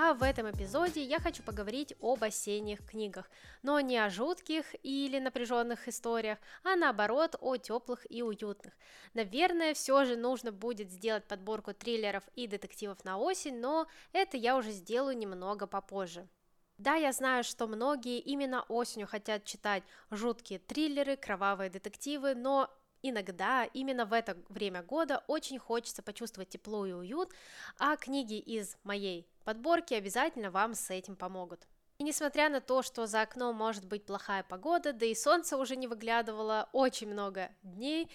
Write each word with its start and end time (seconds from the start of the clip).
А 0.00 0.14
в 0.14 0.22
этом 0.22 0.48
эпизоде 0.48 1.02
я 1.02 1.18
хочу 1.18 1.42
поговорить 1.42 1.92
об 2.00 2.22
осенних 2.22 2.86
книгах, 2.86 3.28
но 3.64 3.80
не 3.80 3.98
о 3.98 4.08
жутких 4.10 4.64
или 4.84 5.18
напряженных 5.18 5.88
историях, 5.88 6.38
а 6.62 6.76
наоборот 6.76 7.34
о 7.40 7.56
теплых 7.56 8.06
и 8.08 8.22
уютных. 8.22 8.74
Наверное, 9.14 9.74
все 9.74 10.04
же 10.04 10.14
нужно 10.16 10.52
будет 10.52 10.92
сделать 10.92 11.24
подборку 11.24 11.74
триллеров 11.74 12.22
и 12.36 12.46
детективов 12.46 13.04
на 13.04 13.18
осень, 13.18 13.58
но 13.58 13.88
это 14.12 14.36
я 14.36 14.56
уже 14.56 14.70
сделаю 14.70 15.18
немного 15.18 15.66
попозже. 15.66 16.28
Да, 16.76 16.94
я 16.94 17.10
знаю, 17.10 17.42
что 17.42 17.66
многие 17.66 18.20
именно 18.20 18.62
осенью 18.68 19.08
хотят 19.08 19.46
читать 19.46 19.82
жуткие 20.12 20.60
триллеры, 20.60 21.16
кровавые 21.16 21.70
детективы, 21.70 22.36
но 22.36 22.70
Иногда 23.02 23.64
именно 23.64 24.04
в 24.04 24.12
это 24.12 24.36
время 24.48 24.82
года 24.82 25.22
очень 25.28 25.58
хочется 25.58 26.02
почувствовать 26.02 26.48
тепло 26.48 26.84
и 26.84 26.92
уют, 26.92 27.32
а 27.78 27.96
книги 27.96 28.38
из 28.38 28.76
моей 28.84 29.26
подборки 29.44 29.94
обязательно 29.94 30.50
вам 30.50 30.74
с 30.74 30.90
этим 30.90 31.14
помогут. 31.16 31.66
И 31.98 32.04
несмотря 32.04 32.48
на 32.48 32.60
то, 32.60 32.82
что 32.82 33.06
за 33.06 33.22
окном 33.22 33.56
может 33.56 33.84
быть 33.84 34.04
плохая 34.04 34.42
погода, 34.42 34.92
да 34.92 35.06
и 35.06 35.14
солнце 35.14 35.56
уже 35.56 35.74
не 35.74 35.88
выглядывало 35.88 36.68
очень 36.72 37.08
много 37.08 37.50
дней, 37.62 38.08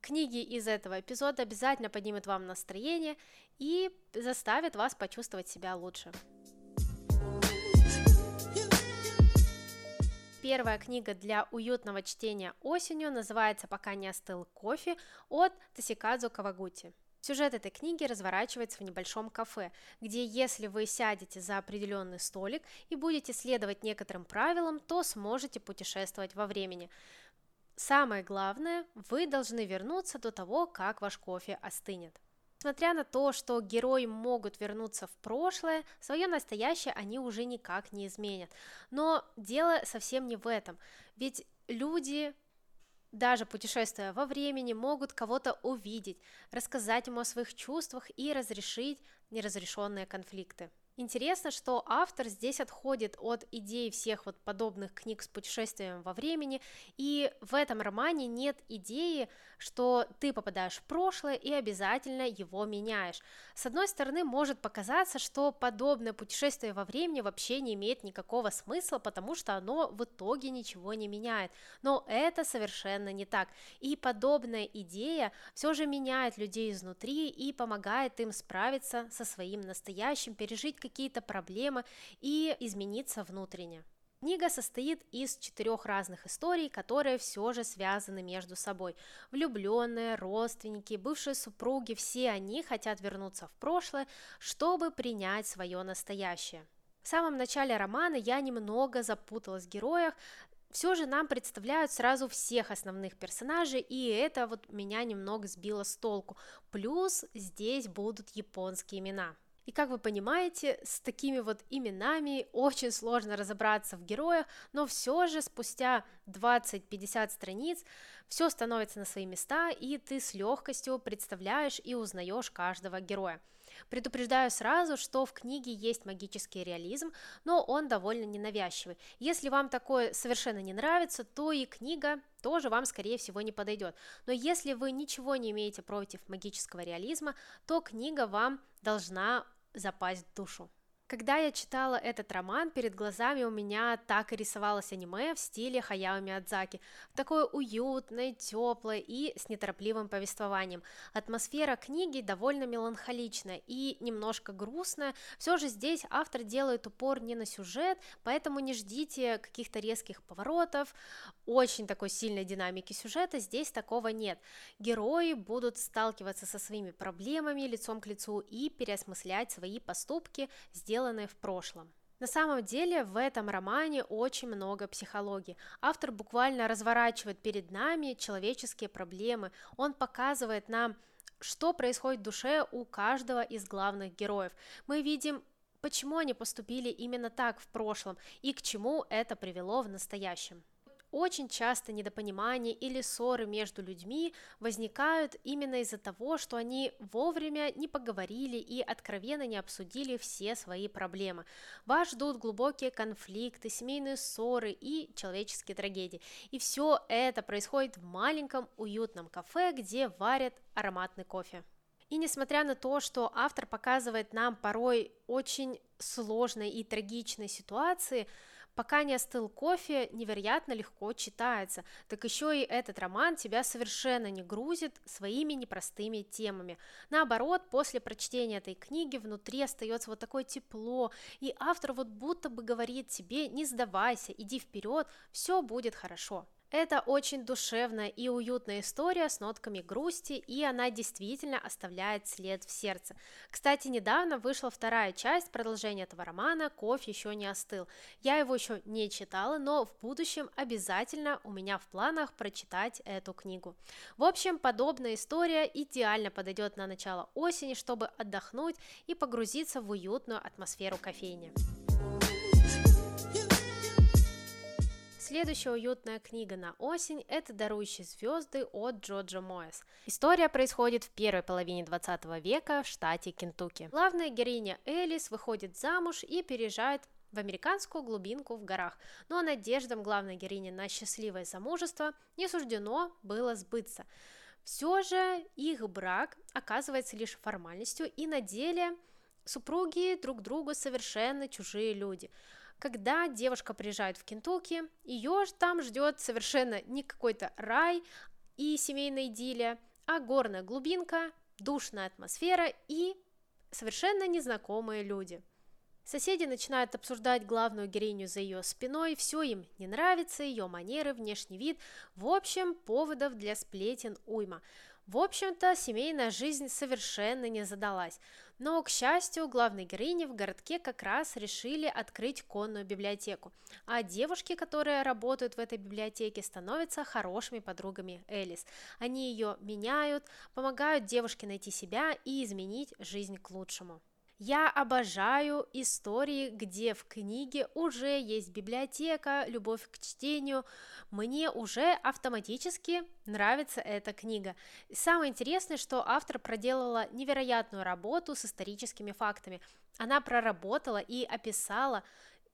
книги 0.00 0.42
из 0.42 0.66
этого 0.66 1.00
эпизода 1.00 1.42
обязательно 1.42 1.90
поднимут 1.90 2.26
вам 2.26 2.46
настроение 2.46 3.16
и 3.58 3.90
заставят 4.14 4.76
вас 4.76 4.94
почувствовать 4.94 5.48
себя 5.48 5.76
лучше. 5.76 6.10
Первая 10.42 10.78
книга 10.78 11.12
для 11.12 11.46
уютного 11.50 12.00
чтения 12.00 12.54
осенью 12.62 13.12
называется 13.12 13.68
«Пока 13.68 13.94
не 13.94 14.08
остыл 14.08 14.46
кофе» 14.54 14.96
от 15.28 15.52
Тосикадзу 15.74 16.30
Кавагути. 16.30 16.94
Сюжет 17.20 17.52
этой 17.52 17.70
книги 17.70 18.04
разворачивается 18.04 18.78
в 18.78 18.80
небольшом 18.80 19.28
кафе, 19.28 19.70
где 20.00 20.24
если 20.24 20.66
вы 20.66 20.86
сядете 20.86 21.42
за 21.42 21.58
определенный 21.58 22.18
столик 22.18 22.62
и 22.88 22.96
будете 22.96 23.34
следовать 23.34 23.82
некоторым 23.82 24.24
правилам, 24.24 24.80
то 24.80 25.02
сможете 25.02 25.60
путешествовать 25.60 26.34
во 26.34 26.46
времени. 26.46 26.88
Самое 27.76 28.22
главное, 28.22 28.86
вы 28.94 29.26
должны 29.26 29.66
вернуться 29.66 30.18
до 30.18 30.32
того, 30.32 30.66
как 30.66 31.02
ваш 31.02 31.18
кофе 31.18 31.58
остынет. 31.60 32.18
Несмотря 32.62 32.92
на 32.92 33.04
то, 33.04 33.32
что 33.32 33.62
герои 33.62 34.04
могут 34.04 34.60
вернуться 34.60 35.06
в 35.06 35.10
прошлое, 35.22 35.82
свое 35.98 36.26
настоящее 36.26 36.92
они 36.92 37.18
уже 37.18 37.46
никак 37.46 37.90
не 37.90 38.06
изменят. 38.06 38.50
Но 38.90 39.24
дело 39.38 39.80
совсем 39.84 40.28
не 40.28 40.36
в 40.36 40.46
этом, 40.46 40.76
ведь 41.16 41.46
люди 41.68 42.34
даже 43.12 43.46
путешествуя 43.46 44.12
во 44.12 44.26
времени, 44.26 44.74
могут 44.74 45.14
кого-то 45.14 45.58
увидеть, 45.62 46.18
рассказать 46.50 47.06
ему 47.06 47.20
о 47.20 47.24
своих 47.24 47.54
чувствах 47.54 48.10
и 48.16 48.30
разрешить 48.32 49.00
неразрешенные 49.30 50.04
конфликты. 50.04 50.70
Интересно, 51.00 51.50
что 51.50 51.82
автор 51.86 52.28
здесь 52.28 52.60
отходит 52.60 53.16
от 53.18 53.46
идеи 53.52 53.88
всех 53.88 54.26
вот 54.26 54.36
подобных 54.44 54.92
книг 54.92 55.22
с 55.22 55.28
путешествием 55.28 56.02
во 56.02 56.12
времени, 56.12 56.60
и 56.98 57.32
в 57.40 57.54
этом 57.54 57.80
романе 57.80 58.26
нет 58.26 58.62
идеи, 58.68 59.30
что 59.56 60.06
ты 60.18 60.34
попадаешь 60.34 60.76
в 60.76 60.82
прошлое 60.82 61.36
и 61.36 61.52
обязательно 61.52 62.28
его 62.28 62.66
меняешь. 62.66 63.22
С 63.54 63.64
одной 63.64 63.88
стороны, 63.88 64.24
может 64.24 64.60
показаться, 64.60 65.18
что 65.18 65.52
подобное 65.52 66.12
путешествие 66.12 66.74
во 66.74 66.84
времени 66.84 67.22
вообще 67.22 67.62
не 67.62 67.72
имеет 67.72 68.04
никакого 68.04 68.50
смысла, 68.50 68.98
потому 68.98 69.34
что 69.34 69.54
оно 69.54 69.88
в 69.88 70.04
итоге 70.04 70.50
ничего 70.50 70.92
не 70.92 71.08
меняет, 71.08 71.50
но 71.80 72.04
это 72.08 72.44
совершенно 72.44 73.10
не 73.10 73.24
так, 73.24 73.48
и 73.80 73.96
подобная 73.96 74.64
идея 74.64 75.32
все 75.54 75.72
же 75.72 75.86
меняет 75.86 76.36
людей 76.36 76.72
изнутри 76.72 77.30
и 77.30 77.54
помогает 77.54 78.20
им 78.20 78.32
справиться 78.32 79.08
со 79.10 79.24
своим 79.24 79.62
настоящим, 79.62 80.34
пережить 80.34 80.78
какие-то 80.90 81.22
проблемы 81.22 81.84
и 82.20 82.54
измениться 82.60 83.24
внутренне. 83.24 83.84
Книга 84.20 84.50
состоит 84.50 85.02
из 85.12 85.38
четырех 85.38 85.86
разных 85.86 86.26
историй, 86.26 86.68
которые 86.68 87.16
все 87.16 87.54
же 87.54 87.64
связаны 87.64 88.22
между 88.22 88.54
собой. 88.54 88.94
Влюбленные, 89.30 90.16
родственники, 90.16 90.96
бывшие 90.96 91.34
супруги, 91.34 91.94
все 91.94 92.28
они 92.28 92.62
хотят 92.62 93.00
вернуться 93.00 93.46
в 93.46 93.52
прошлое, 93.52 94.06
чтобы 94.38 94.90
принять 94.90 95.46
свое 95.46 95.82
настоящее. 95.82 96.66
В 97.02 97.08
самом 97.08 97.38
начале 97.38 97.78
романа 97.78 98.16
я 98.16 98.42
немного 98.42 99.02
запуталась 99.02 99.64
в 99.64 99.70
героях, 99.70 100.12
все 100.70 100.94
же 100.94 101.06
нам 101.06 101.26
представляют 101.26 101.90
сразу 101.90 102.28
всех 102.28 102.70
основных 102.70 103.16
персонажей, 103.16 103.80
и 103.80 104.06
это 104.08 104.46
вот 104.46 104.70
меня 104.70 105.02
немного 105.02 105.48
сбило 105.48 105.82
с 105.82 105.96
толку. 105.96 106.36
Плюс 106.70 107.24
здесь 107.34 107.88
будут 107.88 108.30
японские 108.36 109.00
имена. 109.00 109.34
И 109.70 109.72
как 109.72 109.88
вы 109.88 109.98
понимаете, 109.98 110.80
с 110.82 110.98
такими 110.98 111.38
вот 111.38 111.62
именами 111.70 112.48
очень 112.52 112.90
сложно 112.90 113.36
разобраться 113.36 113.96
в 113.96 114.02
героях, 114.02 114.44
но 114.72 114.84
все 114.84 115.28
же 115.28 115.40
спустя 115.42 116.04
20-50 116.26 117.30
страниц 117.30 117.84
все 118.26 118.50
становится 118.50 118.98
на 118.98 119.04
свои 119.04 119.26
места, 119.26 119.70
и 119.70 119.96
ты 119.98 120.18
с 120.18 120.34
легкостью 120.34 120.98
представляешь 120.98 121.80
и 121.84 121.94
узнаешь 121.94 122.50
каждого 122.50 123.00
героя. 123.00 123.40
Предупреждаю 123.90 124.50
сразу, 124.50 124.96
что 124.96 125.24
в 125.24 125.32
книге 125.32 125.72
есть 125.72 126.04
магический 126.04 126.64
реализм, 126.64 127.12
но 127.44 127.62
он 127.62 127.86
довольно 127.86 128.24
ненавязчивый. 128.24 128.98
Если 129.20 129.50
вам 129.50 129.68
такое 129.68 130.12
совершенно 130.12 130.62
не 130.62 130.72
нравится, 130.72 131.22
то 131.22 131.52
и 131.52 131.64
книга 131.64 132.18
тоже 132.42 132.70
вам, 132.70 132.86
скорее 132.86 133.18
всего, 133.18 133.40
не 133.40 133.52
подойдет. 133.52 133.94
Но 134.26 134.32
если 134.32 134.72
вы 134.72 134.90
ничего 134.90 135.36
не 135.36 135.52
имеете 135.52 135.80
против 135.80 136.28
магического 136.28 136.80
реализма, 136.80 137.36
то 137.68 137.80
книга 137.80 138.26
вам 138.26 138.60
должна 138.82 139.46
запасть 139.74 140.26
в 140.26 140.34
душу. 140.34 140.70
Когда 141.10 141.38
я 141.38 141.50
читала 141.50 141.96
этот 141.96 142.30
роман, 142.30 142.70
перед 142.70 142.94
глазами 142.94 143.42
у 143.42 143.50
меня 143.50 143.96
так 144.06 144.32
и 144.32 144.36
рисовалось 144.36 144.92
аниме 144.92 145.34
в 145.34 145.40
стиле 145.40 145.82
Хаяо 145.82 146.20
Миядзаки, 146.20 146.80
такое 147.16 147.46
уютное, 147.46 148.32
теплое 148.32 149.02
и 149.04 149.36
с 149.36 149.48
неторопливым 149.48 150.08
повествованием. 150.08 150.84
Атмосфера 151.12 151.74
книги 151.74 152.20
довольно 152.20 152.62
меланхоличная 152.62 153.60
и 153.66 153.96
немножко 153.98 154.52
грустная, 154.52 155.16
все 155.36 155.56
же 155.56 155.66
здесь 155.66 156.06
автор 156.10 156.44
делает 156.44 156.86
упор 156.86 157.20
не 157.20 157.34
на 157.34 157.44
сюжет, 157.44 157.98
поэтому 158.22 158.60
не 158.60 158.72
ждите 158.72 159.38
каких-то 159.38 159.80
резких 159.80 160.22
поворотов, 160.22 160.94
очень 161.44 161.88
такой 161.88 162.08
сильной 162.08 162.44
динамики 162.44 162.92
сюжета 162.92 163.40
здесь 163.40 163.72
такого 163.72 164.08
нет. 164.08 164.38
Герои 164.78 165.32
будут 165.32 165.76
сталкиваться 165.76 166.46
со 166.46 166.60
своими 166.60 166.92
проблемами 166.92 167.62
лицом 167.62 168.00
к 168.00 168.06
лицу 168.06 168.38
и 168.38 168.70
переосмыслять 168.70 169.50
свои 169.50 169.80
поступки, 169.80 170.48
сделать 170.72 170.99
сделанные 171.00 171.26
в 171.26 171.36
прошлом. 171.36 171.90
На 172.20 172.26
самом 172.26 172.62
деле 172.62 173.04
в 173.04 173.16
этом 173.16 173.48
романе 173.48 174.04
очень 174.04 174.48
много 174.48 174.86
психологии. 174.86 175.56
Автор 175.80 176.12
буквально 176.12 176.68
разворачивает 176.68 177.38
перед 177.38 177.70
нами 177.70 178.12
человеческие 178.18 178.90
проблемы. 178.90 179.50
Он 179.78 179.94
показывает 179.94 180.68
нам, 180.68 180.96
что 181.40 181.72
происходит 181.72 182.20
в 182.20 182.24
душе 182.24 182.66
у 182.72 182.84
каждого 182.84 183.42
из 183.42 183.66
главных 183.66 184.14
героев. 184.14 184.52
Мы 184.86 185.00
видим 185.00 185.42
почему 185.80 186.18
они 186.18 186.34
поступили 186.34 186.90
именно 186.90 187.30
так 187.30 187.58
в 187.58 187.66
прошлом 187.68 188.18
и 188.42 188.52
к 188.52 188.60
чему 188.60 189.06
это 189.08 189.34
привело 189.36 189.80
в 189.82 189.88
настоящем. 189.88 190.62
Очень 191.12 191.48
часто 191.48 191.92
недопонимания 191.92 192.72
или 192.72 193.00
ссоры 193.00 193.46
между 193.46 193.82
людьми 193.82 194.32
возникают 194.60 195.36
именно 195.42 195.80
из-за 195.80 195.98
того, 195.98 196.38
что 196.38 196.56
они 196.56 196.92
вовремя 197.12 197.72
не 197.74 197.88
поговорили 197.88 198.56
и 198.58 198.80
откровенно 198.80 199.46
не 199.46 199.56
обсудили 199.56 200.16
все 200.16 200.54
свои 200.54 200.86
проблемы. 200.86 201.44
Вас 201.84 202.12
ждут 202.12 202.38
глубокие 202.38 202.92
конфликты, 202.92 203.68
семейные 203.68 204.16
ссоры 204.16 204.70
и 204.70 205.10
человеческие 205.16 205.74
трагедии. 205.74 206.20
И 206.52 206.58
все 206.58 207.00
это 207.08 207.42
происходит 207.42 207.96
в 207.96 208.04
маленьком 208.04 208.68
уютном 208.76 209.28
кафе, 209.28 209.72
где 209.72 210.08
варят 210.08 210.54
ароматный 210.74 211.24
кофе. 211.24 211.64
И 212.08 212.18
несмотря 212.18 212.64
на 212.64 212.74
то, 212.74 212.98
что 213.00 213.30
автор 213.34 213.66
показывает 213.66 214.32
нам 214.32 214.56
порой 214.56 215.12
очень 215.28 215.80
сложные 215.98 216.70
и 216.72 216.82
трагичные 216.82 217.48
ситуации, 217.48 218.26
Пока 218.80 219.02
не 219.02 219.12
остыл 219.12 219.50
кофе, 219.50 220.08
невероятно 220.10 220.72
легко 220.72 221.12
читается, 221.12 221.84
так 222.08 222.24
еще 222.24 222.58
и 222.58 222.64
этот 222.64 222.98
роман 222.98 223.36
тебя 223.36 223.62
совершенно 223.62 224.30
не 224.30 224.42
грузит 224.42 225.02
своими 225.04 225.52
непростыми 225.52 226.22
темами. 226.22 226.78
Наоборот, 227.10 227.68
после 227.68 228.00
прочтения 228.00 228.56
этой 228.56 228.74
книги 228.74 229.18
внутри 229.18 229.60
остается 229.60 230.08
вот 230.08 230.18
такое 230.18 230.44
тепло, 230.44 231.12
и 231.40 231.54
автор 231.58 231.92
вот 231.92 232.06
будто 232.06 232.48
бы 232.48 232.62
говорит 232.62 233.08
тебе, 233.08 233.48
не 233.48 233.66
сдавайся, 233.66 234.32
иди 234.32 234.58
вперед, 234.58 235.06
все 235.30 235.60
будет 235.60 235.94
хорошо. 235.94 236.46
Это 236.70 237.00
очень 237.00 237.44
душевная 237.44 238.08
и 238.08 238.28
уютная 238.28 238.80
история 238.80 239.28
с 239.28 239.40
нотками 239.40 239.80
грусти, 239.80 240.34
и 240.34 240.62
она 240.62 240.90
действительно 240.90 241.58
оставляет 241.58 242.28
след 242.28 242.62
в 242.64 242.70
сердце. 242.70 243.16
Кстати, 243.50 243.88
недавно 243.88 244.38
вышла 244.38 244.70
вторая 244.70 245.12
часть 245.12 245.50
продолжения 245.50 246.04
этого 246.04 246.24
романа 246.24 246.70
«Кофе 246.70 247.10
еще 247.10 247.34
не 247.34 247.46
остыл». 247.46 247.88
Я 248.22 248.36
его 248.36 248.54
еще 248.54 248.82
не 248.84 249.10
читала, 249.10 249.58
но 249.58 249.84
в 249.84 249.92
будущем 250.00 250.48
обязательно 250.54 251.40
у 251.42 251.50
меня 251.50 251.78
в 251.78 251.86
планах 251.88 252.32
прочитать 252.34 253.02
эту 253.04 253.32
книгу. 253.32 253.74
В 254.16 254.22
общем, 254.22 254.58
подобная 254.58 255.14
история 255.14 255.68
идеально 255.72 256.30
подойдет 256.30 256.76
на 256.76 256.86
начало 256.86 257.28
осени, 257.34 257.74
чтобы 257.74 258.06
отдохнуть 258.16 258.76
и 259.08 259.14
погрузиться 259.14 259.80
в 259.80 259.90
уютную 259.90 260.38
атмосферу 260.44 260.98
кофейни. 260.98 261.52
Следующая 265.30 265.70
уютная 265.70 266.18
книга 266.18 266.56
на 266.56 266.74
осень– 266.80 267.24
это 267.28 267.52
«Дарующие 267.52 268.04
звезды» 268.04 268.64
от 268.64 268.96
Джорджа 268.96 269.40
Моэс. 269.40 269.84
История 270.04 270.48
происходит 270.48 271.04
в 271.04 271.10
первой 271.10 271.44
половине 271.44 271.84
20 271.84 272.24
века 272.42 272.82
в 272.82 272.88
штате 272.88 273.30
Кентукки. 273.30 273.88
Главная 273.92 274.30
героиня 274.30 274.80
Элис 274.86 275.30
выходит 275.30 275.76
замуж 275.78 276.24
и 276.24 276.42
переезжает 276.42 277.02
в 277.30 277.38
американскую 277.38 278.02
глубинку 278.02 278.56
в 278.56 278.64
горах, 278.64 278.98
но 279.28 279.40
надеждам 279.40 280.02
главной 280.02 280.34
героини 280.34 280.72
на 280.72 280.88
счастливое 280.88 281.44
замужество 281.44 282.12
не 282.36 282.48
суждено 282.48 283.16
было 283.22 283.54
сбыться. 283.54 284.06
Все 284.64 285.00
же 285.02 285.46
их 285.54 285.88
брак 285.88 286.36
оказывается 286.54 287.16
лишь 287.16 287.38
формальностью, 287.38 288.10
и 288.16 288.26
на 288.26 288.40
деле 288.40 288.96
супруги 289.44 290.20
друг 290.20 290.42
другу 290.42 290.74
совершенно 290.74 291.46
чужие 291.46 291.94
люди– 291.94 292.32
когда 292.80 293.28
девушка 293.28 293.74
приезжает 293.74 294.16
в 294.16 294.24
Кентукки, 294.24 294.82
ее 295.04 295.44
там 295.58 295.82
ждет 295.82 296.18
совершенно 296.18 296.82
не 296.86 297.02
какой-то 297.02 297.52
рай 297.56 298.02
и 298.56 298.76
семейная 298.76 299.26
идиллия, 299.26 299.78
а 300.06 300.18
горная 300.18 300.62
глубинка, 300.62 301.30
душная 301.58 302.06
атмосфера 302.06 302.72
и 302.88 303.14
совершенно 303.70 304.26
незнакомые 304.26 305.02
люди. 305.02 305.42
Соседи 306.04 306.44
начинают 306.44 306.94
обсуждать 306.94 307.46
главную 307.46 307.86
героиню 307.86 308.26
за 308.26 308.40
ее 308.40 308.62
спиной, 308.62 309.14
все 309.14 309.42
им 309.42 309.66
не 309.78 309.86
нравится, 309.86 310.42
ее 310.42 310.66
манеры, 310.66 311.12
внешний 311.12 311.58
вид, 311.58 311.78
в 312.16 312.26
общем, 312.26 312.74
поводов 312.74 313.34
для 313.34 313.54
сплетен 313.54 314.16
уйма. 314.26 314.62
В 315.10 315.18
общем-то, 315.18 315.74
семейная 315.74 316.30
жизнь 316.30 316.68
совершенно 316.68 317.48
не 317.48 317.64
задалась. 317.64 318.20
Но, 318.60 318.80
к 318.80 318.88
счастью, 318.88 319.48
главной 319.48 319.84
героини 319.84 320.24
в 320.24 320.36
городке 320.36 320.78
как 320.78 321.02
раз 321.02 321.34
решили 321.34 321.86
открыть 321.86 322.42
конную 322.44 322.84
библиотеку, 322.84 323.52
а 323.86 324.04
девушки, 324.04 324.54
которые 324.54 325.02
работают 325.02 325.56
в 325.56 325.58
этой 325.58 325.78
библиотеке, 325.78 326.44
становятся 326.44 327.02
хорошими 327.02 327.58
подругами 327.58 328.24
Элис. 328.28 328.64
Они 329.00 329.32
ее 329.32 329.56
меняют, 329.60 330.24
помогают 330.54 331.06
девушке 331.06 331.48
найти 331.48 331.72
себя 331.72 332.12
и 332.24 332.44
изменить 332.44 332.94
жизнь 333.00 333.36
к 333.36 333.50
лучшему. 333.50 334.00
Я 334.42 334.70
обожаю 334.70 335.68
истории, 335.74 336.48
где 336.48 336.94
в 336.94 337.04
книге 337.04 337.68
уже 337.74 338.18
есть 338.18 338.48
библиотека, 338.48 339.44
любовь 339.46 339.86
к 339.90 339.98
чтению. 339.98 340.64
Мне 341.10 341.50
уже 341.50 341.92
автоматически 342.02 343.02
нравится 343.26 343.82
эта 343.82 344.14
книга. 344.14 344.56
Самое 344.94 345.30
интересное, 345.30 345.76
что 345.76 346.02
автор 346.08 346.38
проделала 346.38 347.06
невероятную 347.12 347.84
работу 347.84 348.34
с 348.34 348.46
историческими 348.46 349.12
фактами. 349.12 349.60
Она 349.98 350.22
проработала 350.22 351.02
и 351.02 351.22
описала 351.24 352.02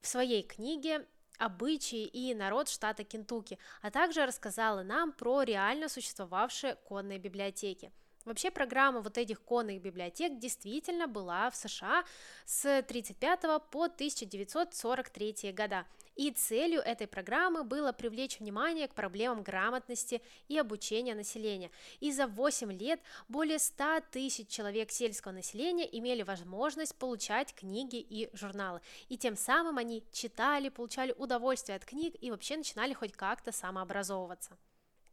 в 0.01 0.07
своей 0.09 0.43
книге 0.43 1.07
обычаи 1.37 2.03
и 2.03 2.35
народ 2.35 2.67
штата 2.67 3.05
Кентукки, 3.05 3.57
а 3.81 3.91
также 3.91 4.25
рассказала 4.25 4.83
нам 4.83 5.13
про 5.13 5.43
реально 5.43 5.87
существовавшие 5.87 6.75
конные 6.75 7.17
библиотеки. 7.17 7.93
Вообще 8.27 8.51
программа 8.51 8.99
вот 8.99 9.17
этих 9.17 9.41
конных 9.41 9.81
библиотек 9.81 10.37
действительно 10.37 11.07
была 11.07 11.49
в 11.49 11.55
США 11.55 12.03
с 12.45 12.65
1935 12.65 13.41
по 13.71 13.85
1943 13.85 15.53
года. 15.53 15.85
И 16.17 16.31
целью 16.31 16.81
этой 16.81 17.07
программы 17.07 17.63
было 17.63 17.93
привлечь 17.93 18.41
внимание 18.41 18.89
к 18.89 18.95
проблемам 18.95 19.43
грамотности 19.43 20.21
и 20.49 20.57
обучения 20.57 21.15
населения. 21.15 21.71
И 22.01 22.11
за 22.11 22.27
8 22.27 22.69
лет 22.73 22.99
более 23.29 23.59
100 23.59 24.01
тысяч 24.11 24.49
человек 24.49 24.91
сельского 24.91 25.31
населения 25.31 25.87
имели 25.97 26.23
возможность 26.23 26.95
получать 26.95 27.55
книги 27.55 27.95
и 28.01 28.29
журналы. 28.33 28.81
И 29.07 29.17
тем 29.17 29.37
самым 29.37 29.77
они 29.77 30.03
читали, 30.11 30.67
получали 30.67 31.13
удовольствие 31.17 31.77
от 31.77 31.85
книг 31.85 32.13
и 32.19 32.29
вообще 32.29 32.57
начинали 32.57 32.91
хоть 32.91 33.13
как-то 33.13 33.53
самообразовываться. 33.53 34.57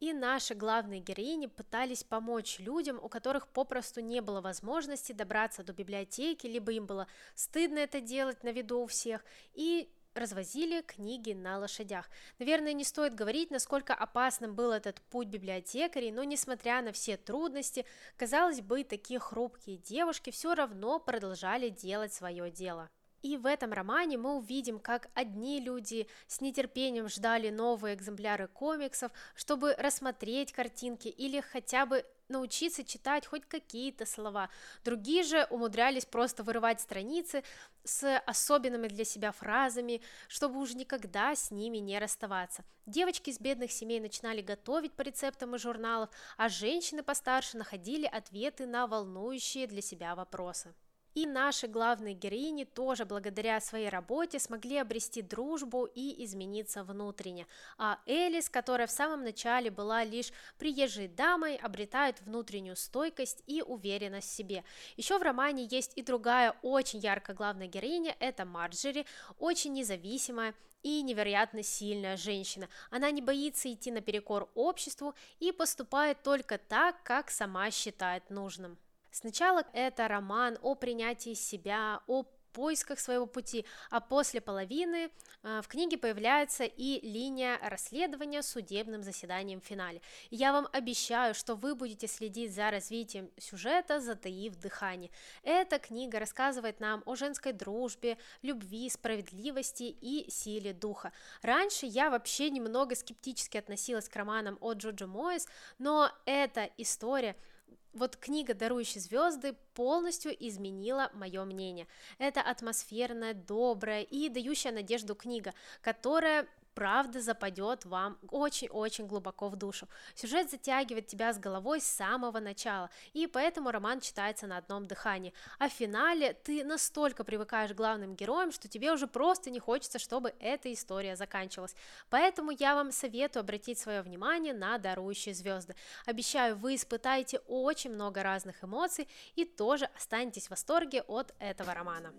И 0.01 0.13
наши 0.13 0.55
главные 0.55 1.01
героини 1.01 1.47
пытались 1.47 2.05
помочь 2.05 2.59
людям, 2.59 2.99
у 3.03 3.09
которых 3.09 3.49
попросту 3.49 4.01
не 4.01 4.21
было 4.21 4.41
возможности 4.41 5.13
добраться 5.13 5.63
до 5.63 5.73
библиотеки, 5.73 6.47
либо 6.47 6.73
им 6.73 6.87
было 6.87 7.07
стыдно 7.35 7.79
это 7.79 8.01
делать 8.01 8.43
на 8.43 8.53
виду 8.53 8.81
у 8.81 8.87
всех, 8.87 9.25
и 9.55 9.89
развозили 10.15 10.83
книги 10.83 11.33
на 11.33 11.59
лошадях. 11.59 12.09
Наверное, 12.39 12.73
не 12.73 12.85
стоит 12.85 13.15
говорить, 13.15 13.51
насколько 13.51 13.95
опасным 13.95 14.55
был 14.55 14.71
этот 14.71 15.01
путь 15.03 15.29
библиотекарей, 15.29 16.13
но 16.13 16.25
несмотря 16.25 16.83
на 16.83 16.93
все 16.93 17.17
трудности, 17.17 17.85
казалось 18.17 18.61
бы, 18.61 18.85
такие 18.85 19.19
хрупкие 19.19 19.79
девушки 19.79 20.31
все 20.31 20.55
равно 20.55 20.99
продолжали 20.99 21.69
делать 21.69 22.13
свое 22.13 22.51
дело. 22.51 22.91
И 23.25 23.39
в 23.39 23.47
этом 23.47 23.73
романе 23.73 24.19
мы 24.19 24.37
увидим, 24.37 24.79
как 24.79 25.09
одни 25.15 25.59
люди 25.59 26.07
с 26.27 26.43
нетерпением 26.43 27.09
ждали 27.09 27.49
новые 27.49 27.95
экземпляры 27.95 28.49
комиксов, 28.49 29.11
чтобы 29.35 29.75
рассмотреть 29.79 30.53
картинки 30.53 31.09
или 31.09 31.41
хотя 31.41 31.87
бы 31.87 32.05
научиться 32.29 32.85
читать 32.85 33.27
хоть 33.27 33.47
какие-то 33.47 34.05
слова. 34.05 34.51
Другие 34.85 35.23
же 35.23 35.47
умудрялись 35.49 36.05
просто 36.05 36.43
вырывать 36.43 36.83
страницы 36.83 37.43
с 37.83 38.19
особенными 38.27 38.89
для 38.89 39.07
себя 39.07 39.33
фразами, 39.33 40.03
чтобы 40.29 40.61
уже 40.61 40.75
никогда 40.75 41.35
с 41.35 41.51
ними 41.51 41.79
не 41.79 41.99
расставаться. 41.99 42.63
Девочки 42.85 43.31
из 43.31 43.41
бедных 43.41 43.73
семей 43.73 44.01
начинали 44.01 44.43
готовить 44.43 44.93
по 44.93 45.01
рецептам 45.01 45.55
из 45.55 45.63
журналов, 45.63 46.11
а 46.37 46.51
женщины 46.51 47.03
постарше 47.03 47.57
находили 47.57 48.05
ответы 48.05 48.67
на 48.67 48.87
волнующие 48.87 49.67
для 49.67 49.81
себя 49.81 50.15
вопросы. 50.15 50.75
И 51.15 51.27
наши 51.27 51.69
главные 51.69 52.15
героини 52.15 52.65
тоже 52.65 53.05
благодаря 53.05 53.61
своей 53.61 53.89
работе 53.89 54.41
смогли 54.41 54.79
обрести 54.79 55.23
дружбу 55.23 55.85
и 55.87 56.25
измениться 56.25 56.83
внутренне. 56.83 57.47
А 57.79 58.01
Элис, 58.05 58.51
которая 58.51 58.89
в 58.89 58.91
самом 58.91 59.23
начале 59.23 59.71
была 59.71 60.03
лишь 60.03 60.33
приезжей 60.59 61.07
дамой, 61.07 61.57
обретает 61.57 62.21
внутреннюю 62.23 62.75
стойкость 62.75 63.45
и 63.47 63.63
уверенность 63.63 64.29
в 64.29 64.35
себе. 64.35 64.65
Еще 64.97 65.17
в 65.19 65.23
романе 65.23 65.69
есть 65.71 65.93
и 65.95 66.03
другая 66.03 66.57
очень 66.63 66.99
яркая 66.99 67.37
главная 67.37 67.69
героиня, 67.69 68.17
это 68.19 68.45
Марджери, 68.45 69.07
очень 69.39 69.73
независимая, 69.73 70.55
и 70.83 71.01
невероятно 71.03 71.63
сильная 71.63 72.17
женщина. 72.17 72.69
Она 72.91 73.11
не 73.11 73.23
боится 73.23 73.73
идти 73.73 73.91
наперекор 73.91 74.51
обществу 74.55 75.15
и 75.41 75.51
поступает 75.51 76.23
только 76.23 76.59
так, 76.59 77.03
как 77.03 77.31
сама 77.31 77.71
считает 77.71 78.29
нужным. 78.31 78.79
Сначала 79.15 79.65
это 79.73 80.09
роман 80.09 80.59
о 80.61 80.75
принятии 80.75 81.35
себя, 81.35 82.01
о 82.09 82.25
поисках 82.53 82.99
своего 82.99 83.27
пути, 83.27 83.65
а 83.91 84.01
после 84.01 84.41
половины 84.41 85.09
э, 85.45 85.61
в 85.63 85.69
книге 85.69 85.99
появляется 85.99 86.65
и 86.65 87.01
линия 87.07 87.61
расследования 87.63 88.43
судебным 88.43 89.05
заседанием 89.05 89.61
в 89.61 89.65
финале. 89.65 90.01
Я 90.31 90.53
вам 90.53 90.67
обещаю, 90.73 91.33
что 91.33 91.55
вы 91.55 91.77
будете 91.77 92.09
следить 92.09 92.53
за 92.53 92.73
развитием 92.73 93.31
сюжета, 93.39 94.01
затаив 94.01 94.57
дыхание. 94.57 95.13
Эта 95.45 95.79
книга 95.79 96.19
рассказывает 96.19 96.81
нам 96.81 97.05
о 97.07 97.15
женской 97.15 97.53
дружбе, 97.53 98.19
любви, 98.43 98.91
справедливости 98.91 99.97
и 100.01 100.29
силе 100.29 100.73
духа. 100.73 101.13
Раньше 101.41 101.87
я 101.87 102.11
вообще 102.11 102.51
немного 102.51 102.97
скептически 102.97 103.59
относилась 103.59 104.09
к 104.09 104.17
романам 104.17 104.59
от 104.61 104.79
Джоджо 104.79 105.07
Моэс, 105.07 105.47
но 105.79 106.11
эта 106.27 106.69
история– 106.79 107.37
вот 107.95 108.17
книга 108.17 108.55
«Дарующие 108.55 109.01
звезды» 109.01 109.55
полностью 109.75 110.33
изменила 110.47 111.11
мое 111.15 111.45
мнение. 111.45 111.87
Это 112.19 112.41
атмосферная, 112.41 113.35
добрая 113.35 114.03
и 114.03 114.29
дающая 114.29 114.73
надежду 114.73 115.15
книга, 115.15 115.55
которая 115.81 116.47
правда 116.75 117.21
западет 117.21 117.85
вам 117.85 118.19
очень-очень 118.31 119.07
глубоко 119.07 119.49
в 119.49 119.57
душу. 119.57 119.89
Сюжет 120.15 120.51
затягивает 120.51 121.07
тебя 121.07 121.33
с 121.33 121.39
головой 121.39 121.81
с 121.81 121.87
самого 121.87 122.41
начала, 122.41 122.91
и 123.13 123.27
поэтому 123.27 123.71
роман 123.71 124.01
читается 124.01 124.47
на 124.47 124.59
одном 124.59 124.87
дыхании. 124.87 125.33
А 125.59 125.69
в 125.69 125.73
финале 125.73 126.35
ты 126.35 126.65
настолько 126.65 127.25
привыкаешь 127.25 127.73
к 127.73 127.77
главным 127.77 128.15
героям, 128.15 128.53
что 128.53 128.69
тебе 128.69 128.93
уже 128.93 129.07
просто 129.07 129.51
не 129.51 129.61
хочется, 129.61 129.99
чтобы 129.99 130.35
эта 130.41 130.73
история 130.73 131.17
заканчивалась. 131.17 131.75
Поэтому 132.11 132.51
я 132.51 132.75
вам 132.75 132.93
советую 132.93 133.41
обратить 133.41 133.79
свое 133.79 134.03
внимание 134.03 134.53
на 134.53 134.79
«Дарующие 134.79 135.35
звезды». 135.35 135.75
Обещаю, 136.07 136.57
вы 136.57 136.75
испытаете 136.75 137.39
очень 137.47 137.93
много 137.93 138.23
разных 138.23 138.63
эмоций 138.65 139.09
и 139.37 139.45
тоже 139.45 139.87
останетесь 139.97 140.47
в 140.47 140.51
восторге 140.51 141.03
от 141.03 141.35
этого 141.39 141.75
романа. 141.75 142.13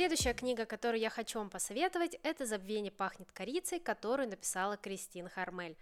Следующая 0.00 0.32
книга, 0.32 0.64
которую 0.64 0.98
я 0.98 1.10
хочу 1.10 1.38
вам 1.38 1.50
посоветовать, 1.50 2.18
это 2.22 2.46
«Забвение 2.46 2.90
пахнет 2.90 3.30
корицей», 3.32 3.78
которую 3.78 4.30
написала 4.30 4.78
Кристин 4.78 5.28
Хармель. 5.28 5.76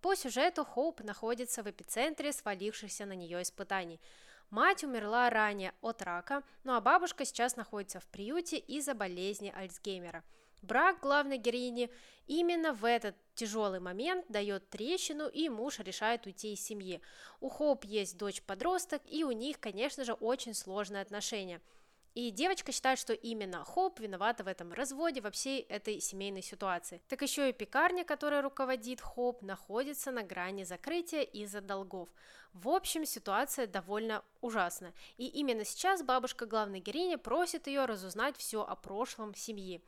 По 0.00 0.14
сюжету 0.14 0.64
Хоуп 0.64 1.02
находится 1.02 1.64
в 1.64 1.68
эпицентре 1.68 2.32
свалившихся 2.32 3.04
на 3.04 3.14
нее 3.14 3.42
испытаний. 3.42 4.00
Мать 4.48 4.84
умерла 4.84 5.28
ранее 5.28 5.72
от 5.80 6.02
рака, 6.02 6.44
ну 6.62 6.74
а 6.74 6.80
бабушка 6.80 7.24
сейчас 7.24 7.56
находится 7.56 7.98
в 7.98 8.06
приюте 8.06 8.58
из-за 8.58 8.94
болезни 8.94 9.52
Альцгеймера. 9.52 10.22
Брак 10.62 11.00
главной 11.00 11.38
героини 11.38 11.90
именно 12.28 12.74
в 12.74 12.84
этот 12.84 13.16
тяжелый 13.34 13.80
момент 13.80 14.24
дает 14.28 14.70
трещину, 14.70 15.26
и 15.26 15.48
муж 15.48 15.80
решает 15.80 16.26
уйти 16.26 16.52
из 16.52 16.64
семьи. 16.64 17.00
У 17.40 17.48
Хоуп 17.48 17.84
есть 17.86 18.18
дочь-подросток, 18.18 19.02
и 19.06 19.24
у 19.24 19.32
них, 19.32 19.58
конечно 19.58 20.04
же, 20.04 20.12
очень 20.12 20.54
сложные 20.54 21.02
отношения– 21.02 21.60
и 22.14 22.30
девочка 22.30 22.70
считает, 22.70 22.98
что 22.98 23.12
именно 23.12 23.64
Хоп 23.64 23.98
виновата 23.98 24.44
в 24.44 24.48
этом 24.48 24.72
разводе, 24.72 25.20
во 25.20 25.30
всей 25.30 25.62
этой 25.62 26.00
семейной 26.00 26.42
ситуации. 26.42 27.02
Так 27.08 27.22
еще 27.22 27.48
и 27.48 27.52
пекарня, 27.52 28.04
которая 28.04 28.40
руководит 28.40 29.00
Хоп, 29.00 29.42
находится 29.42 30.12
на 30.12 30.22
грани 30.22 30.62
закрытия 30.62 31.22
из-за 31.22 31.60
долгов. 31.60 32.08
В 32.52 32.68
общем, 32.68 33.04
ситуация 33.04 33.66
довольно 33.66 34.22
ужасна. 34.40 34.92
И 35.16 35.26
именно 35.26 35.64
сейчас 35.64 36.04
бабушка 36.04 36.46
главной 36.46 36.78
героини 36.78 37.16
просит 37.16 37.66
ее 37.66 37.84
разузнать 37.84 38.36
все 38.36 38.62
о 38.62 38.76
прошлом 38.76 39.34
семьи. 39.34 39.82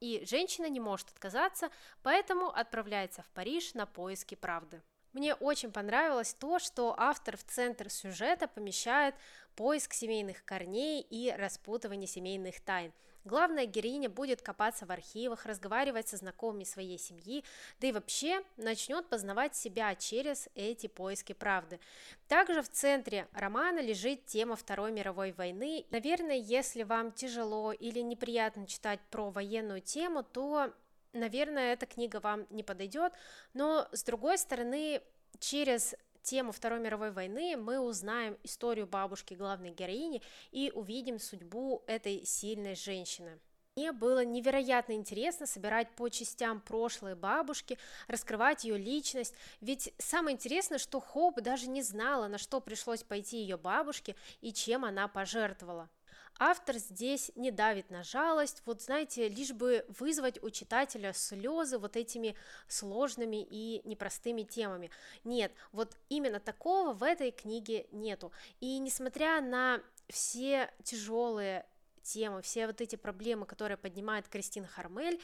И 0.00 0.22
женщина 0.26 0.68
не 0.68 0.80
может 0.80 1.08
отказаться, 1.08 1.70
поэтому 2.02 2.48
отправляется 2.48 3.22
в 3.22 3.30
Париж 3.30 3.72
на 3.74 3.86
поиски 3.86 4.34
правды. 4.34 4.82
Мне 5.12 5.34
очень 5.34 5.72
понравилось 5.72 6.34
то, 6.34 6.58
что 6.58 6.94
автор 6.96 7.36
в 7.36 7.42
центр 7.44 7.90
сюжета 7.90 8.46
помещает 8.46 9.14
поиск 9.56 9.92
семейных 9.92 10.44
корней 10.44 11.00
и 11.00 11.32
распутывание 11.36 12.06
семейных 12.06 12.60
тайн. 12.60 12.92
Главная 13.24 13.66
героиня 13.66 14.08
будет 14.08 14.40
копаться 14.40 14.86
в 14.86 14.90
архивах, 14.90 15.44
разговаривать 15.44 16.08
со 16.08 16.16
знакомыми 16.16 16.64
своей 16.64 16.98
семьи, 16.98 17.44
да 17.78 17.88
и 17.88 17.92
вообще 17.92 18.42
начнет 18.56 19.08
познавать 19.08 19.54
себя 19.54 19.94
через 19.94 20.48
эти 20.54 20.86
поиски 20.86 21.34
правды. 21.34 21.80
Также 22.28 22.62
в 22.62 22.70
центре 22.70 23.28
романа 23.32 23.80
лежит 23.80 24.24
тема 24.24 24.56
Второй 24.56 24.90
мировой 24.90 25.32
войны. 25.32 25.84
Наверное, 25.90 26.36
если 26.36 26.82
вам 26.82 27.12
тяжело 27.12 27.72
или 27.72 28.00
неприятно 28.00 28.66
читать 28.66 29.00
про 29.10 29.30
военную 29.30 29.82
тему, 29.82 30.22
то 30.22 30.72
наверное, 31.12 31.72
эта 31.72 31.86
книга 31.86 32.20
вам 32.20 32.46
не 32.50 32.62
подойдет, 32.62 33.12
но 33.54 33.88
с 33.92 34.02
другой 34.02 34.38
стороны, 34.38 35.02
через 35.38 35.94
тему 36.22 36.52
Второй 36.52 36.80
мировой 36.80 37.10
войны 37.10 37.56
мы 37.56 37.80
узнаем 37.80 38.38
историю 38.42 38.86
бабушки 38.86 39.34
главной 39.34 39.70
героини 39.70 40.22
и 40.50 40.70
увидим 40.74 41.18
судьбу 41.18 41.82
этой 41.86 42.24
сильной 42.24 42.74
женщины. 42.74 43.38
Мне 43.76 43.92
было 43.92 44.24
невероятно 44.24 44.92
интересно 44.92 45.46
собирать 45.46 45.94
по 45.94 46.08
частям 46.08 46.60
прошлое 46.60 47.14
бабушки, 47.14 47.78
раскрывать 48.08 48.64
ее 48.64 48.76
личность, 48.76 49.34
ведь 49.60 49.94
самое 49.96 50.34
интересное, 50.34 50.78
что 50.78 51.00
Хоп 51.00 51.40
даже 51.40 51.68
не 51.68 51.82
знала, 51.82 52.26
на 52.26 52.36
что 52.36 52.60
пришлось 52.60 53.04
пойти 53.04 53.38
ее 53.38 53.56
бабушке 53.56 54.16
и 54.40 54.52
чем 54.52 54.84
она 54.84 55.08
пожертвовала. 55.08 55.88
Автор 56.42 56.78
здесь 56.78 57.30
не 57.36 57.50
давит 57.50 57.90
на 57.90 58.02
жалость, 58.02 58.62
вот 58.64 58.80
знаете, 58.80 59.28
лишь 59.28 59.52
бы 59.52 59.84
вызвать 59.98 60.42
у 60.42 60.48
читателя 60.48 61.12
слезы 61.12 61.76
вот 61.76 61.98
этими 61.98 62.34
сложными 62.66 63.46
и 63.50 63.82
непростыми 63.84 64.44
темами. 64.44 64.90
Нет, 65.22 65.52
вот 65.70 65.98
именно 66.08 66.40
такого 66.40 66.94
в 66.94 67.02
этой 67.02 67.30
книге 67.30 67.88
нету. 67.92 68.32
И 68.58 68.78
несмотря 68.78 69.42
на 69.42 69.82
все 70.08 70.72
тяжелые 70.82 71.66
темы, 72.02 72.40
все 72.40 72.66
вот 72.66 72.80
эти 72.80 72.96
проблемы, 72.96 73.44
которые 73.44 73.76
поднимает 73.76 74.26
Кристина 74.26 74.66
Хармель, 74.66 75.20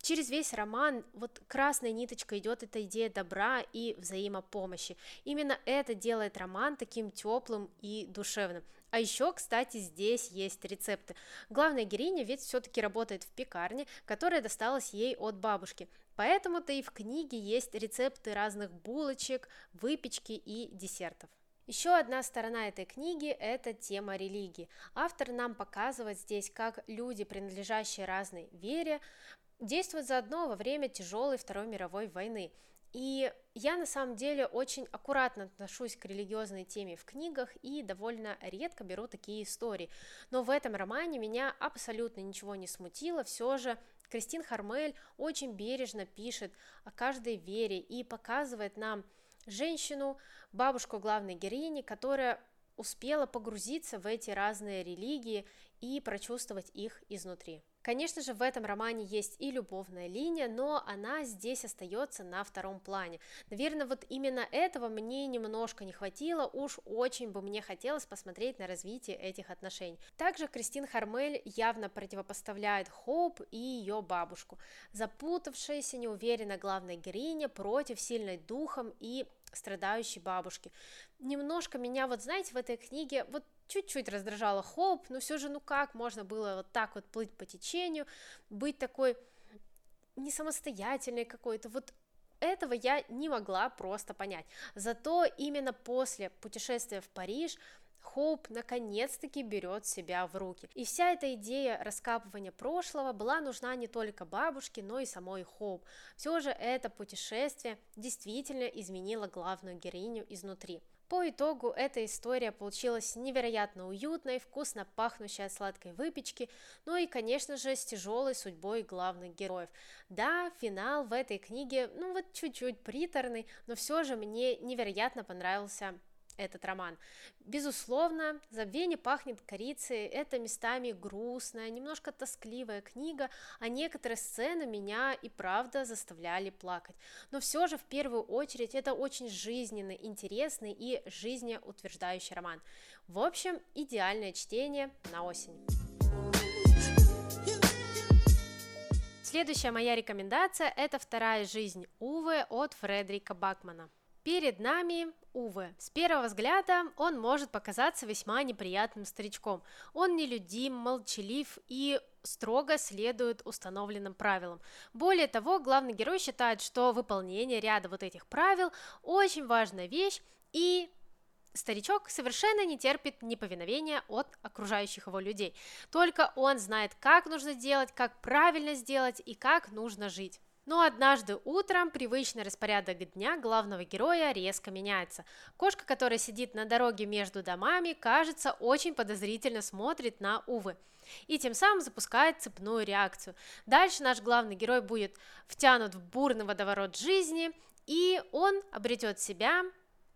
через 0.00 0.30
весь 0.30 0.54
роман 0.54 1.04
вот 1.12 1.42
красной 1.46 1.92
ниточкой 1.92 2.38
идет 2.38 2.62
эта 2.62 2.82
идея 2.84 3.10
добра 3.10 3.60
и 3.74 3.94
взаимопомощи. 3.98 4.96
Именно 5.24 5.58
это 5.66 5.92
делает 5.92 6.38
роман 6.38 6.78
таким 6.78 7.10
теплым 7.10 7.70
и 7.82 8.06
душевным. 8.08 8.64
А 8.90 9.00
еще, 9.00 9.32
кстати, 9.32 9.78
здесь 9.78 10.30
есть 10.30 10.64
рецепты. 10.64 11.14
Главная 11.50 11.84
героиня 11.84 12.24
ведь 12.24 12.40
все-таки 12.40 12.80
работает 12.80 13.24
в 13.24 13.28
пекарне, 13.28 13.86
которая 14.06 14.40
досталась 14.40 14.94
ей 14.94 15.14
от 15.16 15.36
бабушки. 15.36 15.88
Поэтому-то 16.16 16.72
и 16.72 16.82
в 16.82 16.90
книге 16.90 17.38
есть 17.38 17.74
рецепты 17.74 18.34
разных 18.34 18.72
булочек, 18.72 19.48
выпечки 19.74 20.32
и 20.32 20.68
десертов. 20.72 21.28
Еще 21.66 21.90
одна 21.90 22.22
сторона 22.22 22.68
этой 22.68 22.86
книги– 22.86 23.28
это 23.40 23.74
тема 23.74 24.16
религии. 24.16 24.70
Автор 24.94 25.32
нам 25.32 25.54
показывает 25.54 26.18
здесь, 26.18 26.50
как 26.50 26.82
люди, 26.86 27.24
принадлежащие 27.24 28.06
разной 28.06 28.48
вере, 28.52 29.00
действуют 29.60 30.06
заодно 30.06 30.48
во 30.48 30.56
время 30.56 30.88
тяжелой 30.88 31.36
Второй 31.36 31.66
мировой 31.66 32.06
войны. 32.06 32.50
И 32.92 33.32
я 33.54 33.76
на 33.76 33.86
самом 33.86 34.16
деле 34.16 34.46
очень 34.46 34.86
аккуратно 34.92 35.44
отношусь 35.44 35.96
к 35.96 36.04
религиозной 36.06 36.64
теме 36.64 36.96
в 36.96 37.04
книгах 37.04 37.54
и 37.56 37.82
довольно 37.82 38.38
редко 38.40 38.84
беру 38.84 39.06
такие 39.06 39.42
истории. 39.42 39.90
Но 40.30 40.42
в 40.42 40.50
этом 40.50 40.74
романе 40.74 41.18
меня 41.18 41.54
абсолютно 41.60 42.20
ничего 42.20 42.54
не 42.54 42.66
смутило, 42.66 43.24
все 43.24 43.58
же 43.58 43.78
Кристин 44.08 44.42
Хармель 44.42 44.94
очень 45.18 45.52
бережно 45.52 46.06
пишет 46.06 46.52
о 46.84 46.90
каждой 46.90 47.36
вере 47.36 47.78
и 47.78 48.02
показывает 48.04 48.76
нам 48.76 49.04
женщину, 49.46 50.16
бабушку 50.52 50.98
главной 50.98 51.34
героини, 51.34 51.82
которая 51.82 52.40
успела 52.76 53.26
погрузиться 53.26 53.98
в 53.98 54.06
эти 54.06 54.30
разные 54.30 54.82
религии 54.82 55.46
и 55.80 56.00
прочувствовать 56.00 56.70
их 56.74 57.02
изнутри. 57.08 57.62
Конечно 57.82 58.22
же, 58.22 58.34
в 58.34 58.42
этом 58.42 58.64
романе 58.64 59.04
есть 59.04 59.36
и 59.38 59.50
любовная 59.50 60.08
линия, 60.08 60.48
но 60.48 60.82
она 60.86 61.24
здесь 61.24 61.64
остается 61.64 62.24
на 62.24 62.44
втором 62.44 62.80
плане. 62.80 63.20
Наверное, 63.50 63.86
вот 63.86 64.04
именно 64.08 64.46
этого 64.50 64.88
мне 64.88 65.26
немножко 65.26 65.84
не 65.84 65.92
хватило, 65.92 66.46
уж 66.52 66.80
очень 66.84 67.30
бы 67.30 67.40
мне 67.40 67.62
хотелось 67.62 68.04
посмотреть 68.04 68.58
на 68.58 68.66
развитие 68.66 69.16
этих 69.16 69.50
отношений. 69.50 69.98
Также 70.16 70.48
Кристин 70.48 70.86
Хармель 70.86 71.40
явно 71.44 71.88
противопоставляет 71.88 72.88
Хоуп 72.88 73.40
и 73.50 73.56
ее 73.56 74.02
бабушку. 74.02 74.58
Запутавшаяся, 74.92 75.98
неуверенно 75.98 76.58
главная 76.58 76.96
героиня 76.96 77.48
против 77.48 78.00
сильной 78.00 78.38
духом 78.38 78.92
и 79.00 79.26
страдающей 79.56 80.20
бабушки. 80.20 80.72
Немножко 81.18 81.78
меня, 81.78 82.06
вот 82.06 82.22
знаете, 82.22 82.52
в 82.52 82.56
этой 82.56 82.76
книге 82.76 83.24
вот 83.24 83.44
чуть-чуть 83.68 84.08
раздражала 84.08 84.62
Хоуп, 84.62 85.08
но 85.10 85.20
все 85.20 85.38
же, 85.38 85.48
ну 85.48 85.60
как 85.60 85.94
можно 85.94 86.24
было 86.24 86.56
вот 86.56 86.72
так 86.72 86.94
вот 86.94 87.04
плыть 87.06 87.32
по 87.32 87.46
течению, 87.46 88.06
быть 88.50 88.78
такой 88.78 89.16
не 90.16 90.30
самостоятельной 90.30 91.24
какой-то, 91.24 91.68
вот 91.68 91.92
этого 92.40 92.72
я 92.72 93.04
не 93.08 93.28
могла 93.28 93.68
просто 93.68 94.14
понять. 94.14 94.46
Зато 94.74 95.24
именно 95.24 95.72
после 95.72 96.30
путешествия 96.30 97.00
в 97.00 97.08
Париж 97.10 97.56
Хоуп 98.00 98.48
наконец-таки 98.50 99.42
берет 99.42 99.86
себя 99.86 100.26
в 100.26 100.36
руки. 100.36 100.68
И 100.74 100.84
вся 100.84 101.12
эта 101.12 101.34
идея 101.34 101.82
раскапывания 101.82 102.52
прошлого 102.52 103.12
была 103.12 103.40
нужна 103.40 103.74
не 103.76 103.86
только 103.86 104.24
бабушке, 104.24 104.82
но 104.82 104.98
и 104.98 105.06
самой 105.06 105.44
Хоуп. 105.44 105.84
Все 106.16 106.40
же 106.40 106.50
это 106.50 106.90
путешествие 106.90 107.78
действительно 107.96 108.64
изменило 108.64 109.26
главную 109.26 109.76
героиню 109.76 110.26
изнутри. 110.28 110.80
По 111.08 111.26
итогу 111.26 111.70
эта 111.70 112.04
история 112.04 112.52
получилась 112.52 113.16
невероятно 113.16 113.88
уютной, 113.88 114.38
вкусно 114.38 114.86
пахнущей 114.94 115.46
от 115.46 115.52
сладкой 115.52 115.92
выпечки, 115.94 116.50
ну 116.84 116.96
и, 116.96 117.06
конечно 117.06 117.56
же, 117.56 117.74
с 117.74 117.84
тяжелой 117.86 118.34
судьбой 118.34 118.82
главных 118.82 119.34
героев. 119.34 119.70
Да, 120.10 120.52
финал 120.60 121.04
в 121.04 121.14
этой 121.14 121.38
книге, 121.38 121.88
ну 121.94 122.12
вот 122.12 122.26
чуть-чуть 122.34 122.80
приторный, 122.80 123.46
но 123.66 123.74
все 123.74 124.04
же 124.04 124.16
мне 124.16 124.56
невероятно 124.56 125.24
понравился 125.24 125.98
этот 126.38 126.64
роман. 126.64 126.96
Безусловно, 127.40 128.40
«Забвение 128.50 128.96
пахнет 128.96 129.42
корицей»— 129.42 130.06
это 130.06 130.38
местами 130.38 130.92
грустная, 130.92 131.68
немножко 131.68 132.12
тоскливая 132.12 132.80
книга, 132.80 133.28
а 133.60 133.68
некоторые 133.68 134.16
сцены 134.16 134.64
меня 134.64 135.12
и 135.12 135.28
правда 135.28 135.84
заставляли 135.84 136.50
плакать. 136.50 136.96
Но 137.30 137.40
все 137.40 137.66
же, 137.66 137.76
в 137.76 137.84
первую 137.84 138.22
очередь, 138.22 138.74
это 138.74 138.94
очень 138.94 139.28
жизненный, 139.28 139.98
интересный 140.00 140.72
и 140.72 141.02
жизнеутверждающий 141.06 142.34
роман. 142.34 142.62
В 143.06 143.18
общем, 143.18 143.60
идеальное 143.74 144.32
чтение 144.32 144.90
на 145.12 145.24
осень. 145.24 145.54
Следующая 149.22 149.72
моя 149.72 149.94
рекомендация– 149.94 150.72
это 150.76 150.98
«Вторая 150.98 151.44
жизнь 151.44 151.86
Увы» 151.98 152.46
от 152.48 152.72
Фредерика 152.72 153.34
Бакмана. 153.34 153.90
Перед 154.22 154.58
нами 154.58 155.08
Уве. 155.38 155.72
С 155.78 155.88
первого 155.90 156.26
взгляда 156.26 156.86
он 156.96 157.16
может 157.16 157.50
показаться 157.50 158.06
весьма 158.06 158.42
неприятным 158.42 159.04
старичком. 159.04 159.62
Он 159.94 160.16
нелюдим, 160.16 160.74
молчалив 160.74 161.58
и 161.68 162.00
строго 162.24 162.76
следует 162.76 163.42
установленным 163.44 164.14
правилам. 164.14 164.60
Более 164.94 165.28
того, 165.28 165.60
главный 165.60 165.92
герой 165.92 166.18
считает, 166.18 166.60
что 166.60 166.92
выполнение 166.92 167.60
ряда 167.60 167.88
вот 167.88 168.02
этих 168.02 168.26
правил 168.26 168.72
очень 169.04 169.46
важная 169.46 169.86
вещь 169.86 170.20
и 170.52 170.90
Старичок 171.54 172.08
совершенно 172.08 172.66
не 172.66 172.76
терпит 172.76 173.22
неповиновения 173.22 174.02
от 174.08 174.26
окружающих 174.42 175.06
его 175.06 175.18
людей. 175.18 175.54
Только 175.90 176.32
он 176.36 176.58
знает, 176.58 176.94
как 177.00 177.26
нужно 177.26 177.54
делать, 177.54 177.90
как 177.94 178.20
правильно 178.20 178.74
сделать 178.74 179.22
и 179.24 179.34
как 179.34 179.70
нужно 179.70 180.08
жить. 180.08 180.40
Но 180.68 180.82
однажды 180.82 181.40
утром 181.46 181.90
привычный 181.90 182.42
распорядок 182.42 182.98
дня 183.14 183.38
главного 183.38 183.84
героя 183.84 184.32
резко 184.32 184.70
меняется. 184.70 185.24
Кошка, 185.56 185.86
которая 185.86 186.18
сидит 186.18 186.52
на 186.52 186.66
дороге 186.66 187.06
между 187.06 187.42
домами, 187.42 187.94
кажется, 187.94 188.52
очень 188.60 188.92
подозрительно 188.92 189.62
смотрит 189.62 190.20
на 190.20 190.42
Увы 190.46 190.76
и 191.26 191.38
тем 191.38 191.54
самым 191.54 191.80
запускает 191.80 192.42
цепную 192.42 192.84
реакцию. 192.84 193.34
Дальше 193.64 194.02
наш 194.02 194.20
главный 194.20 194.56
герой 194.56 194.82
будет 194.82 195.16
втянут 195.46 195.94
в 195.94 196.02
бурный 196.10 196.44
водоворот 196.44 196.98
жизни, 196.98 197.50
и 197.86 198.20
он 198.30 198.60
обретет 198.70 199.18
себя 199.18 199.64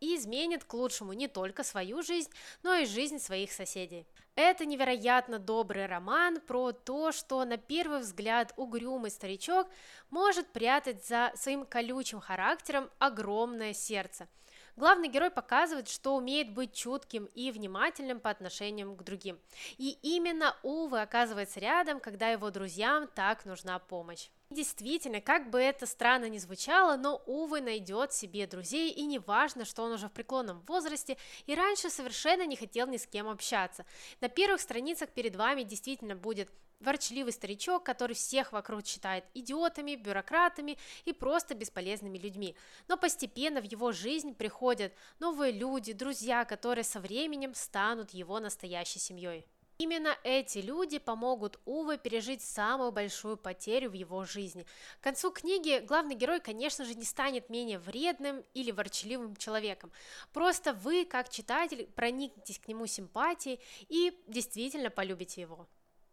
и 0.01 0.17
изменит 0.17 0.65
к 0.65 0.75
лучшему 0.75 1.15
не 1.15 1.29
только 1.29 1.65
свою 1.65 2.03
жизнь, 2.03 2.31
но 2.63 2.75
и 2.75 2.85
жизнь 2.85 3.21
своих 3.21 3.53
соседей. 3.53 4.07
Это 4.35 4.65
невероятно 4.65 5.39
добрый 5.39 5.85
роман 5.85 6.41
про 6.41 6.73
то, 6.73 7.13
что 7.13 7.45
на 7.45 7.59
первый 7.59 8.01
взгляд 8.01 8.55
угрюмый 8.57 9.11
старичок 9.11 9.69
может 10.09 10.47
прятать 10.53 11.07
за 11.07 11.33
своим 11.35 11.67
колючим 11.67 12.19
характером 12.19 12.89
огромное 12.99 13.75
сердце. 13.75 14.29
Главный 14.75 15.09
герой 15.09 15.31
показывает, 15.31 15.87
что 15.87 16.17
умеет 16.17 16.51
быть 16.51 16.73
чутким 16.73 17.27
и 17.35 17.51
внимательным 17.51 18.21
по 18.21 18.31
отношению 18.31 18.95
к 18.95 19.03
другим. 19.03 19.39
И 19.77 19.99
именно 20.01 20.57
Увы 20.63 21.03
оказывается 21.03 21.61
рядом, 21.61 22.01
когда 22.01 22.31
его 22.31 22.51
друзьям 22.51 23.09
так 23.09 23.45
нужна 23.45 23.79
помощь. 23.79 24.31
Действительно, 24.53 25.21
как 25.21 25.51
бы 25.51 25.61
это 25.61 25.87
странно 25.87 26.29
ни 26.29 26.39
звучало, 26.39 26.97
но 26.97 27.23
Увы 27.27 27.61
найдет 27.61 28.13
себе 28.13 28.47
друзей, 28.47 28.91
и 28.91 29.05
не 29.05 29.19
важно, 29.19 29.65
что 29.65 29.83
он 29.83 29.93
уже 29.93 30.09
в 30.09 30.13
преклонном 30.13 30.63
возрасте 30.69 31.17
и 31.47 31.55
раньше 31.55 31.89
совершенно 31.89 32.45
не 32.45 32.57
хотел 32.57 32.87
ни 32.87 32.99
с 32.99 33.07
кем 33.07 33.29
общаться. 33.29 33.87
На 34.21 34.29
первых 34.29 34.61
страницах 34.61 35.11
перед 35.11 35.37
вами 35.37 35.63
действительно 35.63 36.17
будет 36.17 36.51
ворчливый 36.81 37.33
старичок, 37.33 37.85
который 37.85 38.15
всех 38.15 38.53
вокруг 38.53 38.85
считает 38.87 39.25
идиотами, 39.35 39.95
бюрократами 39.95 40.77
и 41.05 41.13
просто 41.13 41.55
бесполезными 41.55 42.19
людьми. 42.19 42.55
Но 42.89 42.97
постепенно 42.97 43.61
в 43.61 43.65
его 43.65 43.93
жизнь 43.93 44.35
приходят 44.35 44.93
новые 45.19 45.53
люди, 45.53 45.93
друзья, 45.93 46.45
которые 46.45 46.85
со 46.85 47.01
временем 47.01 47.55
станут 47.55 48.11
его 48.11 48.39
настоящей 48.41 48.99
семьей. 48.99 49.47
Именно 49.79 50.17
эти 50.23 50.59
люди 50.59 50.99
помогут 50.99 51.59
Уве 51.65 51.99
пережить 51.99 52.43
самую 52.43 52.93
большую 52.93 53.37
потерю 53.37 53.91
в 53.91 53.95
его 53.95 54.25
жизни. 54.25 54.67
К 55.01 55.05
концу 55.05 55.31
книги 55.31 55.81
главный 55.81 56.15
герой, 56.15 56.41
конечно 56.41 56.85
же, 56.85 56.95
не 56.95 57.05
станет 57.05 57.51
менее 57.51 57.79
вредным 57.79 58.45
или 58.55 58.71
ворчливым 58.71 59.37
человеком. 59.37 59.91
Просто 60.33 60.73
вы, 60.73 61.05
как 61.05 61.29
читатель, 61.29 61.87
проникнетесь 61.95 62.59
к 62.59 62.69
нему 62.69 62.87
симпатией 62.87 63.61
и 63.89 64.17
действительно 64.29 64.91
полюбите 64.91 65.41
его. 65.41 65.67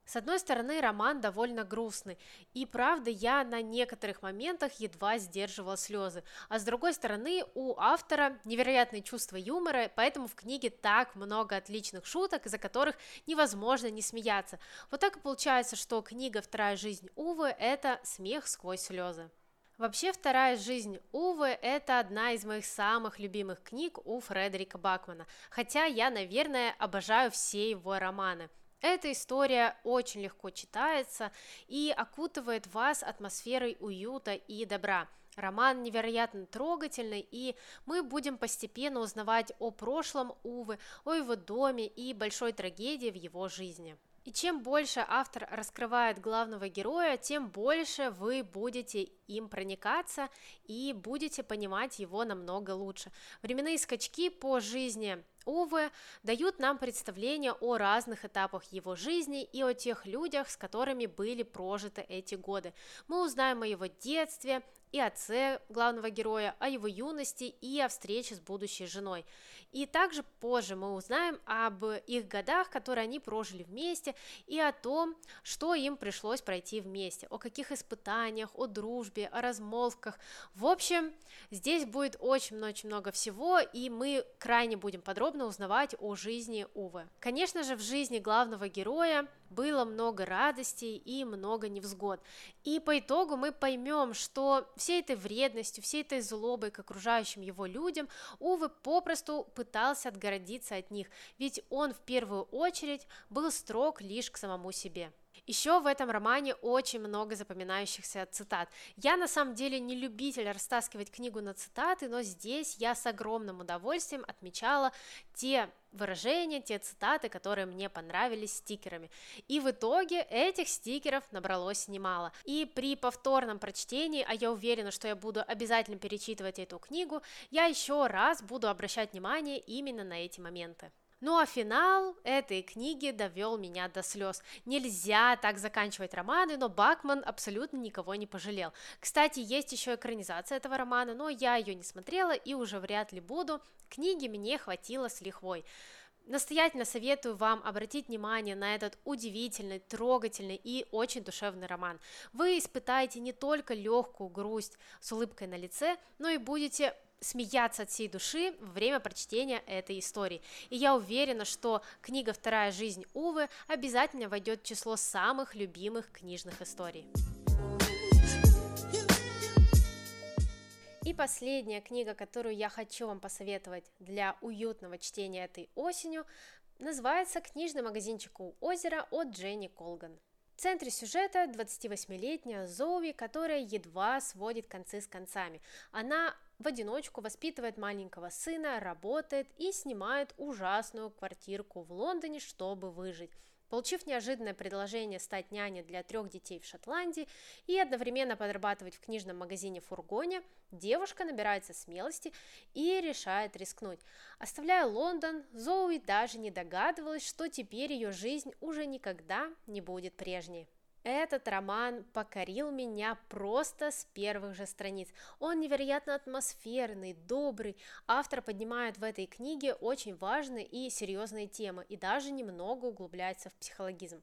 С 0.09 0.15
одной 0.15 0.39
стороны, 0.39 0.81
роман 0.81 1.21
довольно 1.21 1.63
грустный, 1.63 2.17
и 2.55 2.65
правда 2.65 3.11
я 3.11 3.43
на 3.43 3.61
некоторых 3.61 4.23
моментах 4.23 4.71
едва 4.79 5.19
сдерживала 5.19 5.77
слезы, 5.77 6.23
а 6.47 6.57
с 6.57 6.63
другой 6.63 6.95
стороны, 6.95 7.43
у 7.53 7.75
автора 7.77 8.39
невероятное 8.43 9.01
чувство 9.01 9.35
юмора, 9.35 9.91
поэтому 9.95 10.25
в 10.25 10.33
книге 10.33 10.71
так 10.71 11.13
много 11.13 11.55
отличных 11.57 12.07
шуток, 12.07 12.47
из-за 12.47 12.57
которых 12.57 12.95
невозможно 13.27 13.91
не 13.91 14.01
смеяться. 14.01 14.57
Вот 14.89 14.99
так 14.99 15.17
и 15.17 15.19
получается, 15.19 15.75
что 15.75 16.01
книга 16.01 16.41
«Вторая 16.41 16.75
жизнь 16.75 17.07
Увы»– 17.15 17.55
это 17.59 17.99
смех 18.03 18.47
сквозь 18.47 18.81
слезы. 18.81 19.29
Вообще, 19.77 20.11
«Вторая 20.11 20.57
жизнь 20.57 20.97
Увы»– 21.11 21.49
это 21.61 21.99
одна 21.99 22.31
из 22.31 22.43
моих 22.45 22.65
самых 22.65 23.19
любимых 23.19 23.61
книг 23.61 23.99
у 24.07 24.19
Фредерика 24.21 24.79
Бакмана, 24.79 25.27
хотя 25.51 25.85
я, 25.85 26.09
наверное, 26.09 26.73
обожаю 26.79 27.29
все 27.29 27.69
его 27.69 27.99
романы– 27.99 28.49
эта 28.81 29.11
история 29.11 29.75
очень 29.83 30.21
легко 30.21 30.49
читается 30.49 31.31
и 31.67 31.93
окутывает 31.95 32.67
вас 32.67 33.03
атмосферой 33.03 33.77
уюта 33.79 34.33
и 34.33 34.65
добра. 34.65 35.07
Роман 35.35 35.83
невероятно 35.83 36.45
трогательный, 36.45 37.25
и 37.31 37.55
мы 37.85 38.03
будем 38.03 38.37
постепенно 38.37 38.99
узнавать 38.99 39.53
о 39.59 39.71
прошлом 39.71 40.33
Увы, 40.43 40.79
о 41.05 41.13
его 41.13 41.35
доме 41.35 41.87
и 41.87 42.13
большой 42.13 42.51
трагедии 42.51 43.09
в 43.09 43.15
его 43.15 43.47
жизни. 43.47 43.97
И 44.25 44.31
чем 44.31 44.61
больше 44.61 45.03
автор 45.07 45.47
раскрывает 45.49 46.19
главного 46.19 46.67
героя, 46.67 47.17
тем 47.17 47.49
больше 47.49 48.11
вы 48.11 48.43
будете 48.43 49.03
им 49.27 49.47
проникаться 49.47 50.29
и 50.65 50.93
будете 50.93 51.41
понимать 51.41 51.99
его 51.99 52.25
намного 52.25 52.71
лучше. 52.71 53.11
Временные 53.41 53.79
скачки 53.79 54.29
по 54.29 54.59
жизни 54.59 55.23
Увы 55.49 55.89
дают 56.21 56.59
нам 56.59 56.77
представление 56.77 57.53
о 57.53 57.77
разных 57.77 58.23
этапах 58.23 58.63
его 58.65 58.95
жизни 58.95 59.43
и 59.43 59.63
о 59.63 59.73
тех 59.73 60.05
людях, 60.05 60.47
с 60.47 60.55
которыми 60.55 61.07
были 61.07 61.41
прожиты 61.41 62.01
эти 62.01 62.35
годы. 62.35 62.71
Мы 63.07 63.25
узнаем 63.25 63.63
о 63.63 63.67
его 63.67 63.87
детстве, 63.87 64.61
и 64.91 64.99
отце 64.99 65.61
главного 65.69 66.09
героя, 66.09 66.55
о 66.59 66.67
его 66.67 66.87
юности 66.87 67.43
и 67.61 67.79
о 67.79 67.87
встрече 67.87 68.35
с 68.35 68.39
будущей 68.39 68.85
женой. 68.85 69.25
И 69.71 69.85
также 69.85 70.23
позже 70.39 70.75
мы 70.75 70.95
узнаем 70.95 71.39
об 71.45 71.85
их 71.85 72.27
годах, 72.27 72.69
которые 72.69 73.03
они 73.03 73.19
прожили 73.19 73.63
вместе, 73.63 74.15
и 74.47 74.59
о 74.59 74.71
том, 74.71 75.15
что 75.43 75.75
им 75.75 75.95
пришлось 75.95 76.41
пройти 76.41 76.81
вместе, 76.81 77.27
о 77.27 77.37
каких 77.37 77.71
испытаниях, 77.71 78.49
о 78.55 78.65
дружбе, 78.65 79.27
о 79.27 79.41
размолвках. 79.41 80.17
В 80.55 80.65
общем, 80.65 81.13
здесь 81.51 81.85
будет 81.85 82.15
очень-очень 82.19 82.89
много 82.89 83.11
всего, 83.11 83.59
и 83.59 83.89
мы 83.89 84.25
крайне 84.39 84.75
будем 84.75 85.01
подробно 85.01 85.45
узнавать 85.45 85.95
о 85.99 86.15
жизни 86.15 86.65
Увы. 86.73 87.07
Конечно 87.19 87.63
же, 87.63 87.75
в 87.75 87.81
жизни 87.81 88.19
главного 88.19 88.67
героя 88.69 89.27
было 89.49 89.85
много 89.85 90.25
радостей 90.25 90.97
и 90.97 91.23
много 91.23 91.69
невзгод. 91.69 92.21
И 92.63 92.79
по 92.79 92.97
итогу 92.99 93.35
мы 93.35 93.51
поймем, 93.51 94.13
что 94.13 94.67
всей 94.75 95.01
этой 95.01 95.15
вредностью, 95.15 95.83
всей 95.83 96.01
этой 96.01 96.21
злобой 96.21 96.71
к 96.71 96.79
окружающим 96.79 97.41
его 97.41 97.65
людям 97.65 98.07
Увы 98.39 98.69
попросту 98.69 99.47
пытался 99.55 100.09
отгородиться 100.09 100.75
от 100.75 100.91
них, 100.91 101.07
ведь 101.37 101.61
он 101.69 101.93
в 101.93 101.99
первую 101.99 102.43
очередь 102.43 103.07
был 103.29 103.51
строг 103.51 104.01
лишь 104.01 104.31
к 104.31 104.37
самому 104.37 104.71
себе. 104.71 105.11
Еще 105.49 105.79
в 105.79 105.87
этом 105.87 106.11
романе 106.11 106.53
очень 106.53 106.99
много 106.99 107.35
запоминающихся 107.35 108.27
цитат. 108.29 108.69
Я 108.97 109.17
на 109.17 109.27
самом 109.27 109.55
деле 109.55 109.79
не 109.79 109.95
любитель 109.95 110.47
растаскивать 110.47 111.09
книгу 111.09 111.41
на 111.41 111.55
цитаты, 111.55 112.07
но 112.07 112.21
здесь 112.21 112.75
я 112.77 112.93
с 112.93 113.03
огромным 113.07 113.61
удовольствием 113.61 114.23
отмечала 114.27 114.91
те 115.33 115.71
выражения, 115.91 116.61
те 116.61 116.77
цитаты, 116.77 117.29
которые 117.29 117.65
мне 117.65 117.89
понравились 117.89 118.57
стикерами. 118.57 119.09
И 119.47 119.59
в 119.59 119.71
итоге 119.71 120.21
этих 120.21 120.69
стикеров 120.69 121.23
набралось 121.31 121.87
немало. 121.87 122.31
И 122.43 122.71
при 122.75 122.95
повторном 122.95 123.57
прочтении, 123.57 124.23
а 124.29 124.35
я 124.35 124.51
уверена, 124.51 124.91
что 124.91 125.07
я 125.07 125.15
буду 125.15 125.43
обязательно 125.47 125.97
перечитывать 125.97 126.59
эту 126.59 126.77
книгу, 126.77 127.23
я 127.49 127.65
еще 127.65 128.05
раз 128.05 128.43
буду 128.43 128.69
обращать 128.69 129.13
внимание 129.13 129.57
именно 129.57 130.03
на 130.03 130.23
эти 130.23 130.39
моменты. 130.39 130.91
Ну 131.21 131.37
а 131.37 131.45
финал 131.45 132.15
этой 132.23 132.61
книги 132.61 133.11
довел 133.11 133.57
меня 133.57 133.89
до 133.89 134.01
слез. 134.01 134.41
Нельзя 134.65 135.35
так 135.35 135.57
заканчивать 135.57 136.13
романы, 136.13 136.55
но 136.55 136.69
Бакман 136.69 137.23
абсолютно 137.25 137.75
никого 137.75 138.15
не 138.15 138.25
пожалел. 138.25 138.71
Кстати, 139.01 139.39
есть 139.41 139.73
еще 139.73 139.95
экранизация 139.95 140.57
этого 140.57 140.77
романа, 140.77 141.13
но 141.13 141.27
я 141.27 141.57
ее 141.57 141.75
не 141.75 141.83
смотрела 141.83 142.31
и 142.31 142.53
уже 142.53 142.79
вряд 142.79 143.11
ли 143.11 143.19
буду. 143.19 143.61
Книги 143.89 144.29
мне 144.29 144.57
хватило 144.57 145.09
с 145.09 145.19
лихвой. 145.19 145.65
Настоятельно 146.25 146.85
советую 146.85 147.35
вам 147.35 147.61
обратить 147.65 148.07
внимание 148.07 148.55
на 148.55 148.75
этот 148.75 148.97
удивительный, 149.03 149.79
трогательный 149.79 150.61
и 150.63 150.85
очень 150.91 151.23
душевный 151.23 151.67
роман. 151.67 151.99
Вы 152.31 152.59
испытаете 152.59 153.19
не 153.19 153.33
только 153.33 153.73
легкую 153.73 154.29
грусть 154.29 154.77
с 155.01 155.11
улыбкой 155.11 155.47
на 155.47 155.57
лице, 155.57 155.97
но 156.17 156.29
и 156.29 156.37
будете 156.37 156.95
смеяться 157.21 157.83
от 157.83 157.89
всей 157.89 158.07
души 158.07 158.55
во 158.59 158.71
время 158.71 158.99
прочтения 158.99 159.59
этой 159.67 159.99
истории. 159.99 160.41
И 160.69 160.75
я 160.75 160.95
уверена, 160.95 161.45
что 161.45 161.81
книга 162.01 162.33
«Вторая 162.33 162.71
жизнь 162.71 163.05
Увы» 163.13 163.49
обязательно 163.67 164.29
войдет 164.29 164.61
в 164.61 164.65
число 164.65 164.95
самых 164.95 165.55
любимых 165.55 166.11
книжных 166.11 166.61
историй. 166.61 167.07
И 171.05 171.13
последняя 171.13 171.81
книга, 171.81 172.13
которую 172.13 172.55
я 172.55 172.69
хочу 172.69 173.07
вам 173.07 173.19
посоветовать 173.19 173.85
для 173.99 174.37
уютного 174.41 174.99
чтения 174.99 175.45
этой 175.45 175.69
осенью, 175.73 176.25
называется 176.77 177.41
«Книжный 177.41 177.81
магазинчик 177.81 178.39
у 178.39 178.55
озера» 178.59 179.07
от 179.09 179.29
Дженни 179.29 179.67
Колган. 179.67 180.19
В 180.55 180.61
центре 180.61 180.91
сюжета 180.91 181.45
28-летняя 181.45 182.67
Зоуи, 182.67 183.13
которая 183.13 183.61
едва 183.61 184.19
сводит 184.19 184.67
концы 184.67 185.01
с 185.01 185.07
концами. 185.07 185.61
Она 185.91 186.35
в 186.59 186.67
одиночку 186.67 187.21
воспитывает 187.21 187.77
маленького 187.77 188.29
сына, 188.29 188.79
работает 188.79 189.47
и 189.57 189.71
снимает 189.71 190.33
ужасную 190.37 191.09
квартирку 191.09 191.81
в 191.81 191.91
Лондоне, 191.91 192.39
чтобы 192.39 192.91
выжить. 192.91 193.31
Получив 193.69 194.07
неожиданное 194.07 194.55
предложение 194.55 195.19
стать 195.19 195.51
няней 195.51 195.83
для 195.83 196.01
трех 196.01 196.27
детей 196.29 196.59
в 196.59 196.65
Шотландии 196.65 197.27
и 197.67 197.79
одновременно 197.79 198.35
подрабатывать 198.35 198.95
в 198.95 198.99
книжном 198.99 199.37
магазине 199.37 199.79
«Фургоне», 199.79 200.41
девушка 200.71 201.23
набирается 201.23 201.75
смелости 201.75 202.33
и 202.73 202.99
решает 202.99 203.55
рискнуть. 203.55 203.99
Оставляя 204.39 204.87
Лондон, 204.87 205.45
Зоуи 205.53 205.99
даже 205.99 206.39
не 206.39 206.49
догадывалась, 206.49 207.27
что 207.27 207.47
теперь 207.47 207.93
ее 207.93 208.11
жизнь 208.11 208.51
уже 208.59 208.87
никогда 208.87 209.51
не 209.67 209.81
будет 209.81 210.15
прежней. 210.15 210.67
Этот 211.03 211.47
роман 211.47 212.03
покорил 212.13 212.71
меня 212.71 213.17
просто 213.29 213.91
с 213.91 214.05
первых 214.13 214.53
же 214.55 214.65
страниц. 214.65 215.07
Он 215.39 215.59
невероятно 215.59 216.13
атмосферный, 216.13 217.13
добрый. 217.13 217.77
Автор 218.05 218.41
поднимает 218.41 218.97
в 218.97 219.03
этой 219.03 219.25
книге 219.25 219.75
очень 219.75 220.15
важные 220.17 220.65
и 220.65 220.89
серьезные 220.89 221.47
темы 221.47 221.85
и 221.87 221.95
даже 221.95 222.31
немного 222.31 222.85
углубляется 222.85 223.49
в 223.49 223.53
психологизм. 223.55 224.21